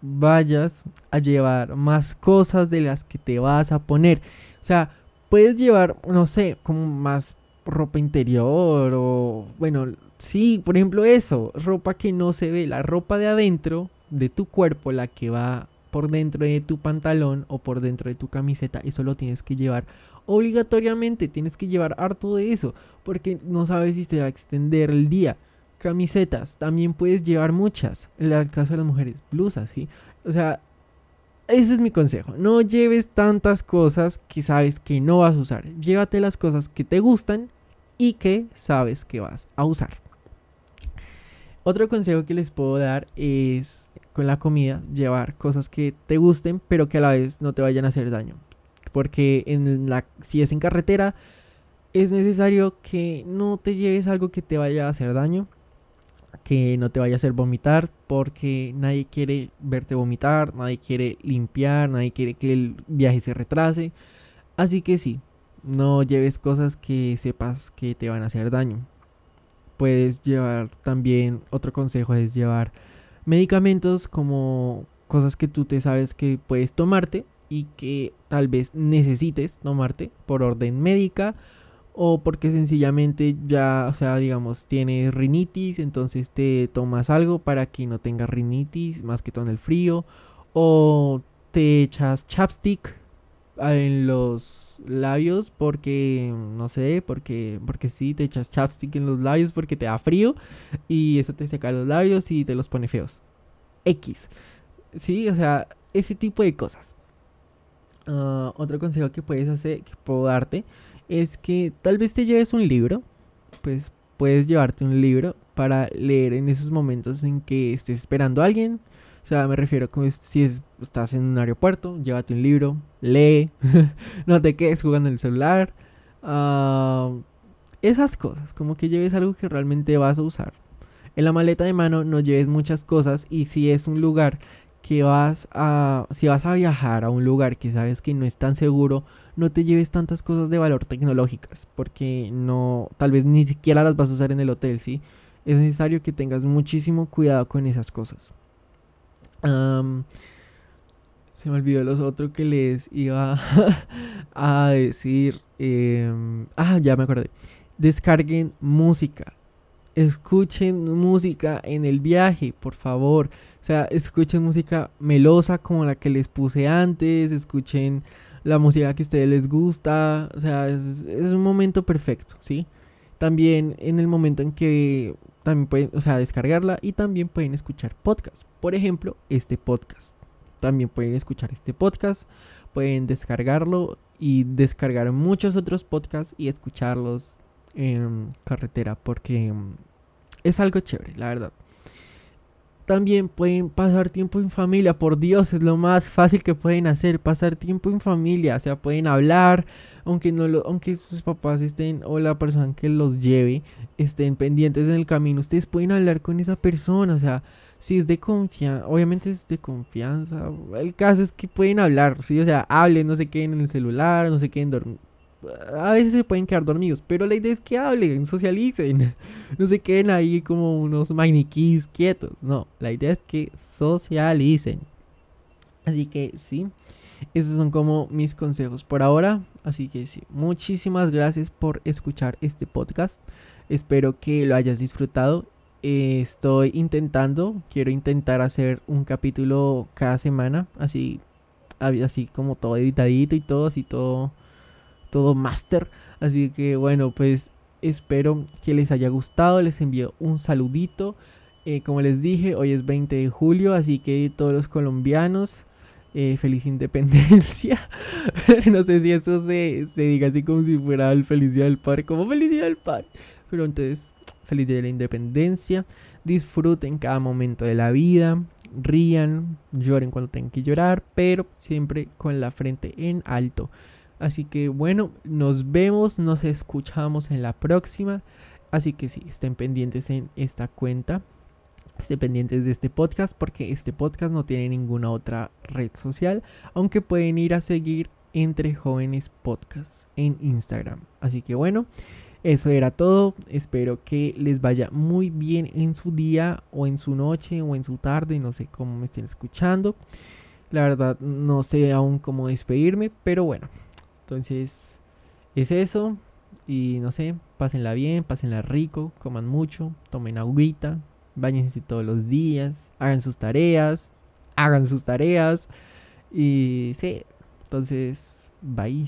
vayas 0.00 0.84
a 1.10 1.18
llevar 1.18 1.74
más 1.74 2.14
cosas 2.14 2.70
de 2.70 2.80
las 2.80 3.02
que 3.02 3.18
te 3.18 3.40
vas 3.40 3.72
a 3.72 3.80
poner. 3.80 4.22
O 4.62 4.64
sea, 4.64 4.92
puedes 5.28 5.56
llevar, 5.56 5.96
no 6.06 6.28
sé, 6.28 6.58
como 6.62 6.86
más 6.86 7.34
ropa 7.66 7.98
interior 7.98 8.92
o, 8.94 9.48
bueno, 9.58 9.88
Sí, 10.18 10.62
por 10.64 10.76
ejemplo 10.76 11.04
eso, 11.04 11.52
ropa 11.54 11.94
que 11.94 12.12
no 12.12 12.32
se 12.32 12.50
ve, 12.50 12.66
la 12.66 12.82
ropa 12.82 13.18
de 13.18 13.26
adentro 13.26 13.90
de 14.10 14.28
tu 14.28 14.46
cuerpo, 14.46 14.92
la 14.92 15.06
que 15.08 15.30
va 15.30 15.68
por 15.90 16.10
dentro 16.10 16.44
de 16.44 16.60
tu 16.60 16.78
pantalón 16.78 17.44
o 17.48 17.58
por 17.58 17.80
dentro 17.80 18.08
de 18.08 18.14
tu 18.14 18.28
camiseta, 18.28 18.80
eso 18.80 19.02
lo 19.02 19.14
tienes 19.14 19.42
que 19.42 19.56
llevar 19.56 19.84
obligatoriamente, 20.26 21.28
tienes 21.28 21.56
que 21.56 21.68
llevar 21.68 21.94
harto 21.98 22.36
de 22.36 22.52
eso, 22.52 22.74
porque 23.02 23.38
no 23.44 23.66
sabes 23.66 23.96
si 23.96 24.04
te 24.04 24.18
va 24.18 24.24
a 24.24 24.28
extender 24.28 24.90
el 24.90 25.08
día. 25.08 25.36
Camisetas, 25.78 26.56
también 26.56 26.94
puedes 26.94 27.22
llevar 27.22 27.52
muchas, 27.52 28.08
en 28.18 28.32
el 28.32 28.50
caso 28.50 28.72
de 28.72 28.78
las 28.78 28.86
mujeres, 28.86 29.16
blusas, 29.30 29.70
¿sí? 29.70 29.88
O 30.24 30.32
sea, 30.32 30.60
ese 31.46 31.74
es 31.74 31.80
mi 31.80 31.90
consejo, 31.90 32.34
no 32.38 32.62
lleves 32.62 33.06
tantas 33.08 33.62
cosas 33.62 34.18
que 34.28 34.42
sabes 34.42 34.80
que 34.80 35.00
no 35.00 35.18
vas 35.18 35.34
a 35.34 35.38
usar, 35.38 35.64
llévate 35.80 36.20
las 36.20 36.36
cosas 36.38 36.68
que 36.68 36.84
te 36.84 37.00
gustan 37.00 37.50
y 37.98 38.14
que 38.14 38.46
sabes 38.54 39.04
que 39.04 39.20
vas 39.20 39.46
a 39.56 39.64
usar. 39.64 40.03
Otro 41.64 41.88
consejo 41.88 42.26
que 42.26 42.34
les 42.34 42.50
puedo 42.50 42.76
dar 42.76 43.06
es 43.16 43.90
con 44.12 44.26
la 44.26 44.38
comida 44.38 44.82
llevar 44.94 45.34
cosas 45.36 45.68
que 45.68 45.94
te 46.06 46.18
gusten 46.18 46.60
pero 46.68 46.88
que 46.88 46.98
a 46.98 47.00
la 47.00 47.12
vez 47.12 47.40
no 47.40 47.54
te 47.54 47.62
vayan 47.62 47.86
a 47.86 47.88
hacer 47.88 48.10
daño. 48.10 48.36
Porque 48.92 49.42
en 49.46 49.88
la, 49.88 50.04
si 50.20 50.42
es 50.42 50.52
en 50.52 50.60
carretera 50.60 51.14
es 51.94 52.12
necesario 52.12 52.76
que 52.82 53.24
no 53.26 53.56
te 53.56 53.76
lleves 53.76 54.08
algo 54.08 54.28
que 54.28 54.42
te 54.42 54.58
vaya 54.58 54.86
a 54.86 54.90
hacer 54.90 55.14
daño, 55.14 55.48
que 56.42 56.76
no 56.76 56.90
te 56.90 57.00
vaya 57.00 57.14
a 57.14 57.16
hacer 57.16 57.32
vomitar, 57.32 57.90
porque 58.06 58.72
nadie 58.76 59.06
quiere 59.06 59.50
verte 59.60 59.94
vomitar, 59.94 60.54
nadie 60.54 60.78
quiere 60.78 61.16
limpiar, 61.22 61.88
nadie 61.88 62.12
quiere 62.12 62.34
que 62.34 62.52
el 62.52 62.76
viaje 62.88 63.20
se 63.20 63.32
retrase. 63.32 63.92
Así 64.56 64.82
que 64.82 64.98
sí, 64.98 65.20
no 65.62 66.02
lleves 66.02 66.38
cosas 66.38 66.76
que 66.76 67.16
sepas 67.16 67.70
que 67.70 67.94
te 67.94 68.10
van 68.10 68.22
a 68.22 68.26
hacer 68.26 68.50
daño. 68.50 68.84
Puedes 69.76 70.22
llevar 70.22 70.70
también, 70.82 71.42
otro 71.50 71.72
consejo 71.72 72.14
es 72.14 72.34
llevar 72.34 72.72
medicamentos 73.24 74.08
como 74.08 74.86
cosas 75.08 75.36
que 75.36 75.48
tú 75.48 75.64
te 75.64 75.80
sabes 75.80 76.14
que 76.14 76.38
puedes 76.46 76.72
tomarte 76.72 77.24
y 77.48 77.64
que 77.76 78.12
tal 78.28 78.48
vez 78.48 78.74
necesites 78.74 79.58
tomarte 79.58 80.10
por 80.26 80.42
orden 80.42 80.80
médica 80.80 81.34
o 81.92 82.22
porque 82.22 82.50
sencillamente 82.50 83.36
ya, 83.46 83.86
o 83.88 83.94
sea, 83.94 84.16
digamos, 84.16 84.66
tienes 84.66 85.14
rinitis, 85.14 85.78
entonces 85.78 86.32
te 86.32 86.68
tomas 86.72 87.08
algo 87.08 87.38
para 87.38 87.66
que 87.66 87.86
no 87.86 88.00
tengas 88.00 88.28
rinitis, 88.28 89.04
más 89.04 89.22
que 89.22 89.30
todo 89.30 89.44
en 89.44 89.52
el 89.52 89.58
frío, 89.58 90.04
o 90.52 91.22
te 91.52 91.82
echas 91.84 92.26
chapstick 92.26 92.96
en 93.58 94.06
los 94.06 94.80
labios 94.86 95.50
porque 95.50 96.32
no 96.56 96.68
sé, 96.68 97.02
porque 97.06 97.60
porque 97.64 97.88
sí 97.88 98.14
te 98.14 98.24
echas 98.24 98.50
chapstick 98.50 98.96
en 98.96 99.06
los 99.06 99.20
labios 99.20 99.52
porque 99.52 99.76
te 99.76 99.86
da 99.86 99.98
frío 99.98 100.34
y 100.88 101.18
eso 101.18 101.32
te 101.34 101.46
seca 101.46 101.70
los 101.72 101.86
labios 101.86 102.30
y 102.30 102.44
te 102.44 102.54
los 102.54 102.68
pone 102.68 102.88
feos. 102.88 103.20
X. 103.84 104.28
Sí, 104.96 105.28
o 105.28 105.34
sea, 105.34 105.68
ese 105.92 106.14
tipo 106.14 106.42
de 106.42 106.54
cosas. 106.56 106.94
Ah, 108.06 108.52
otro 108.56 108.78
consejo 108.78 109.10
que 109.10 109.22
puedes 109.22 109.48
hacer, 109.48 109.82
que 109.82 109.92
puedo 110.04 110.24
darte, 110.24 110.64
es 111.08 111.38
que 111.38 111.72
tal 111.82 111.98
vez 111.98 112.12
te 112.14 112.26
lleves 112.26 112.52
un 112.52 112.66
libro, 112.66 113.02
pues 113.62 113.92
puedes 114.16 114.46
llevarte 114.46 114.84
un 114.84 115.00
libro 115.00 115.36
para 115.54 115.88
leer 115.88 116.32
en 116.34 116.48
esos 116.48 116.70
momentos 116.70 117.22
en 117.24 117.40
que 117.40 117.72
estés 117.72 118.00
esperando 118.00 118.42
a 118.42 118.46
alguien. 118.46 118.80
O 119.24 119.26
sea, 119.26 119.48
me 119.48 119.56
refiero 119.56 119.88
a 119.90 120.10
si 120.10 120.44
estás 120.82 121.14
en 121.14 121.22
un 121.22 121.38
aeropuerto, 121.38 121.98
llévate 122.02 122.34
un 122.34 122.42
libro, 122.42 122.76
lee, 123.00 123.48
no 124.26 124.42
te 124.42 124.54
quedes 124.54 124.82
jugando 124.82 125.08
en 125.08 125.14
el 125.14 125.18
celular. 125.18 125.72
Ah, 126.22 127.10
esas 127.80 128.18
cosas, 128.18 128.52
como 128.52 128.76
que 128.76 128.90
lleves 128.90 129.14
algo 129.14 129.32
que 129.32 129.48
realmente 129.48 129.96
vas 129.96 130.18
a 130.18 130.22
usar. 130.22 130.52
En 131.16 131.24
la 131.24 131.32
maleta 131.32 131.64
de 131.64 131.72
mano 131.72 132.04
no 132.04 132.20
lleves 132.20 132.48
muchas 132.48 132.84
cosas 132.84 133.26
y 133.30 133.46
si 133.46 133.70
es 133.70 133.88
un 133.88 134.02
lugar 134.02 134.40
que 134.82 135.02
vas 135.02 135.48
a, 135.52 136.06
si 136.10 136.28
vas 136.28 136.44
a 136.44 136.52
viajar 136.52 137.04
a 137.04 137.08
un 137.08 137.24
lugar 137.24 137.56
que 137.56 137.72
sabes 137.72 138.02
que 138.02 138.12
no 138.12 138.26
es 138.26 138.36
tan 138.36 138.54
seguro, 138.54 139.04
no 139.36 139.50
te 139.50 139.64
lleves 139.64 139.90
tantas 139.90 140.22
cosas 140.22 140.50
de 140.50 140.58
valor 140.58 140.84
tecnológicas, 140.84 141.66
porque 141.74 142.28
no, 142.30 142.90
tal 142.98 143.10
vez 143.10 143.24
ni 143.24 143.46
siquiera 143.46 143.82
las 143.84 143.96
vas 143.96 144.10
a 144.10 144.14
usar 144.14 144.32
en 144.32 144.40
el 144.40 144.50
hotel, 144.50 144.80
¿sí? 144.80 145.00
Es 145.46 145.56
necesario 145.56 146.02
que 146.02 146.12
tengas 146.12 146.44
muchísimo 146.44 147.06
cuidado 147.06 147.48
con 147.48 147.66
esas 147.66 147.90
cosas. 147.90 148.34
Se 151.34 151.50
me 151.50 151.56
olvidó 151.56 151.84
los 151.84 152.00
otros 152.00 152.30
que 152.32 152.44
les 152.44 152.88
iba 152.92 153.38
a 154.34 154.68
decir. 154.70 155.40
Em, 155.58 156.46
ah, 156.56 156.78
ya 156.78 156.96
me 156.96 157.04
acordé. 157.04 157.30
Descarguen 157.78 158.52
música 158.60 159.34
escuchen 159.94 160.84
música 160.84 161.60
en 161.62 161.84
el 161.84 162.00
viaje, 162.00 162.52
por 162.58 162.74
favor. 162.74 163.30
O 163.60 163.64
sea, 163.64 163.84
escuchen 163.84 164.42
música 164.42 164.90
melosa 164.98 165.58
como 165.58 165.84
la 165.84 165.94
que 165.94 166.10
les 166.10 166.28
puse 166.28 166.68
antes, 166.68 167.32
escuchen 167.32 168.02
la 168.42 168.58
música 168.58 168.94
que 168.94 169.02
a 169.02 169.04
ustedes 169.04 169.28
les 169.28 169.48
gusta. 169.48 170.28
O 170.36 170.40
sea, 170.40 170.68
es, 170.68 171.06
un 171.06 171.42
momento 171.42 171.84
perfecto, 171.84 172.36
¿sí? 172.40 172.66
También 173.18 173.76
en 173.78 174.00
el 174.00 174.06
momento 174.06 174.42
en 174.42 174.52
que 174.52 175.14
también 175.44 175.66
pueden, 175.68 175.90
o 175.92 176.00
sea, 176.00 176.18
descargarla 176.18 176.78
y 176.80 176.92
también 176.92 177.28
pueden 177.28 177.54
escuchar 177.54 177.94
podcast. 177.94 178.42
Por 178.60 178.74
ejemplo, 178.74 179.16
este 179.28 179.56
podcast. 179.56 180.14
También 180.58 180.88
pueden 180.88 181.14
escuchar 181.14 181.52
este 181.52 181.74
podcast, 181.74 182.26
pueden 182.72 183.06
descargarlo 183.06 183.98
y 184.18 184.44
descargar 184.44 185.12
muchos 185.12 185.54
otros 185.54 185.84
podcasts 185.84 186.34
y 186.38 186.48
escucharlos 186.48 187.34
en 187.74 188.30
carretera 188.44 188.94
porque 188.94 189.52
mm, 189.52 189.74
es 190.44 190.60
algo 190.60 190.80
chévere, 190.80 191.12
la 191.16 191.28
verdad. 191.28 191.52
También 192.86 193.28
pueden 193.28 193.68
pasar 193.68 194.08
tiempo 194.08 194.40
en 194.40 194.50
familia, 194.50 194.98
por 194.98 195.18
Dios, 195.18 195.52
es 195.52 195.62
lo 195.62 195.76
más 195.76 196.08
fácil 196.08 196.42
que 196.42 196.54
pueden 196.54 196.86
hacer, 196.86 197.20
pasar 197.20 197.56
tiempo 197.56 197.90
en 197.90 198.00
familia, 198.00 198.56
o 198.56 198.60
sea, 198.60 198.76
pueden 198.76 199.06
hablar, 199.06 199.66
aunque 200.04 200.32
no 200.32 200.48
lo, 200.48 200.66
aunque 200.66 200.96
sus 200.96 201.22
papás 201.22 201.60
estén 201.60 202.02
o 202.04 202.18
la 202.18 202.38
persona 202.38 202.74
que 202.74 202.88
los 202.88 203.20
lleve 203.20 203.62
estén 203.98 204.36
pendientes 204.36 204.88
en 204.88 204.94
el 204.94 205.06
camino, 205.06 205.40
ustedes 205.40 205.66
pueden 205.66 205.92
hablar 205.92 206.20
con 206.20 206.40
esa 206.40 206.56
persona, 206.56 207.14
o 207.14 207.18
sea, 207.18 207.42
si 207.78 207.98
es 207.98 208.06
de 208.06 208.18
confianza, 208.18 208.86
obviamente 208.86 209.30
es 209.30 209.46
de 209.48 209.58
confianza, 209.58 210.50
el 210.78 210.94
caso 210.94 211.22
es 211.22 211.32
que 211.32 211.48
pueden 211.48 211.80
hablar, 211.80 212.22
sí, 212.22 212.38
o 212.40 212.44
sea, 212.44 212.66
hablen, 212.68 213.06
no 213.06 213.16
se 213.16 213.26
queden 213.26 213.54
en 213.54 213.60
el 213.60 213.68
celular, 213.68 214.30
no 214.30 214.38
se 214.38 214.48
queden 214.48 214.70
dormidos 214.70 215.00
a 215.76 215.92
veces 215.92 216.12
se 216.12 216.24
pueden 216.24 216.46
quedar 216.46 216.64
dormidos, 216.64 217.02
pero 217.06 217.26
la 217.26 217.34
idea 217.34 217.52
es 217.52 217.60
que 217.60 217.78
hablen, 217.78 218.26
socialicen, 218.26 219.14
no 219.58 219.66
se 219.66 219.78
queden 219.78 220.10
ahí 220.10 220.40
como 220.40 220.80
unos 220.80 221.12
maniquís 221.12 221.86
quietos, 221.86 222.30
no, 222.40 222.66
la 222.78 222.92
idea 222.92 223.12
es 223.12 223.20
que 223.26 223.50
socialicen. 223.56 224.80
Así 225.84 226.06
que 226.06 226.32
sí, 226.36 226.66
esos 227.34 227.56
son 227.56 227.70
como 227.70 228.08
mis 228.10 228.34
consejos 228.34 228.84
por 228.84 229.02
ahora, 229.02 229.42
así 229.62 229.88
que 229.88 230.06
sí, 230.06 230.22
muchísimas 230.28 231.10
gracias 231.10 231.50
por 231.50 231.80
escuchar 231.84 232.38
este 232.40 232.66
podcast, 232.66 233.20
espero 233.68 234.18
que 234.18 234.46
lo 234.46 234.54
hayas 234.54 234.78
disfrutado. 234.78 235.46
estoy 235.82 236.70
intentando, 236.74 237.62
quiero 237.70 237.90
intentar 237.90 238.40
hacer 238.40 238.80
un 238.86 239.04
capítulo 239.04 239.88
cada 239.94 240.18
semana, 240.18 240.66
así, 240.78 241.20
así 241.78 242.26
como 242.26 242.54
todo 242.54 242.76
editadito 242.76 243.36
y 243.36 243.40
todo, 243.40 243.66
así 243.66 243.82
todo 243.82 244.32
todo 245.14 245.36
máster. 245.36 245.88
Así 246.18 246.50
que 246.50 246.74
bueno, 246.74 247.12
pues 247.12 247.52
espero 247.82 248.46
que 248.64 248.74
les 248.74 248.90
haya 248.90 249.08
gustado. 249.08 249.62
Les 249.62 249.80
envío 249.80 250.12
un 250.18 250.38
saludito. 250.38 251.14
Eh, 251.64 251.82
como 251.82 252.00
les 252.00 252.20
dije, 252.20 252.56
hoy 252.56 252.72
es 252.72 252.84
20 252.84 253.14
de 253.14 253.28
julio, 253.28 253.74
así 253.74 254.00
que 254.00 254.32
todos 254.36 254.52
los 254.52 254.66
colombianos, 254.66 255.66
eh, 256.14 256.36
feliz 256.36 256.64
independencia. 256.64 257.78
no 258.70 258.82
sé 258.84 259.02
si 259.02 259.12
eso 259.12 259.40
se, 259.44 259.86
se, 259.92 260.02
diga 260.02 260.28
así 260.28 260.42
como 260.42 260.64
si 260.64 260.78
fuera 260.78 261.10
el 261.12 261.24
felicidad 261.24 261.64
del 261.64 261.78
padre, 261.78 262.04
como 262.04 262.26
felicidad 262.28 262.64
del 262.64 262.76
padre. 262.76 263.06
Pero 263.50 263.64
entonces, 263.64 264.14
feliz 264.44 264.66
día 264.66 264.76
de 264.76 264.82
la 264.82 264.88
independencia. 264.88 265.84
Disfruten 266.22 266.98
cada 266.98 267.18
momento 267.20 267.64
de 267.64 267.74
la 267.74 267.90
vida. 267.90 268.42
Rían, 268.80 269.58
lloren 269.72 270.10
cuando 270.10 270.30
tengan 270.30 270.50
que 270.50 270.62
llorar, 270.62 271.02
pero 271.14 271.46
siempre 271.58 272.08
con 272.16 272.40
la 272.40 272.50
frente 272.50 272.94
en 272.96 273.22
alto. 273.24 273.70
Así 274.18 274.44
que 274.44 274.68
bueno, 274.68 275.10
nos 275.24 275.70
vemos, 275.70 276.18
nos 276.18 276.44
escuchamos 276.44 277.30
en 277.30 277.42
la 277.42 277.52
próxima. 277.52 278.22
Así 278.70 278.92
que 278.92 279.08
sí, 279.08 279.22
estén 279.28 279.54
pendientes 279.54 280.10
en 280.10 280.30
esta 280.36 280.68
cuenta. 280.68 281.22
Estén 281.98 282.18
pendientes 282.18 282.64
de 282.64 282.70
este 282.70 282.90
podcast 282.90 283.36
porque 283.36 283.70
este 283.70 283.92
podcast 283.92 284.32
no 284.32 284.44
tiene 284.44 284.68
ninguna 284.68 285.10
otra 285.10 285.50
red 285.62 285.90
social. 285.94 286.42
Aunque 286.74 287.00
pueden 287.00 287.38
ir 287.38 287.54
a 287.54 287.60
seguir 287.60 288.10
entre 288.32 288.74
jóvenes 288.74 289.30
podcasts 289.42 290.08
en 290.16 290.36
Instagram. 290.40 291.00
Así 291.20 291.40
que 291.40 291.54
bueno, 291.54 291.86
eso 292.42 292.70
era 292.70 292.90
todo. 292.90 293.34
Espero 293.48 294.02
que 294.04 294.34
les 294.36 294.60
vaya 294.60 294.90
muy 294.90 295.30
bien 295.30 295.70
en 295.74 295.94
su 295.94 296.10
día 296.10 296.62
o 296.72 296.86
en 296.86 296.98
su 296.98 297.14
noche 297.14 297.62
o 297.62 297.74
en 297.74 297.84
su 297.84 297.96
tarde. 297.96 298.38
No 298.38 298.52
sé 298.52 298.66
cómo 298.66 298.98
me 298.98 299.06
estén 299.06 299.24
escuchando. 299.24 299.94
La 300.70 300.82
verdad 300.82 301.18
no 301.20 301.62
sé 301.62 301.92
aún 301.92 302.18
cómo 302.18 302.48
despedirme, 302.48 303.10
pero 303.22 303.44
bueno, 303.44 303.68
entonces, 304.24 304.98
es 305.54 305.70
eso. 305.70 306.16
Y 306.66 306.98
no 307.00 307.12
sé, 307.12 307.34
pásenla 307.58 307.94
bien, 307.94 308.24
pásenla 308.24 308.62
rico, 308.62 309.12
coman 309.18 309.46
mucho, 309.46 309.92
tomen 310.10 310.38
agüita, 310.38 310.98
Báñense 311.34 311.80
todos 311.80 312.04
los 312.04 312.28
días, 312.28 312.90
hagan 312.98 313.20
sus 313.20 313.36
tareas, 313.36 314.12
hagan 314.56 314.86
sus 314.86 315.04
tareas. 315.04 315.68
Y 316.32 316.92
sí, 316.94 317.24
entonces, 317.64 318.50
bye. 318.62 319.06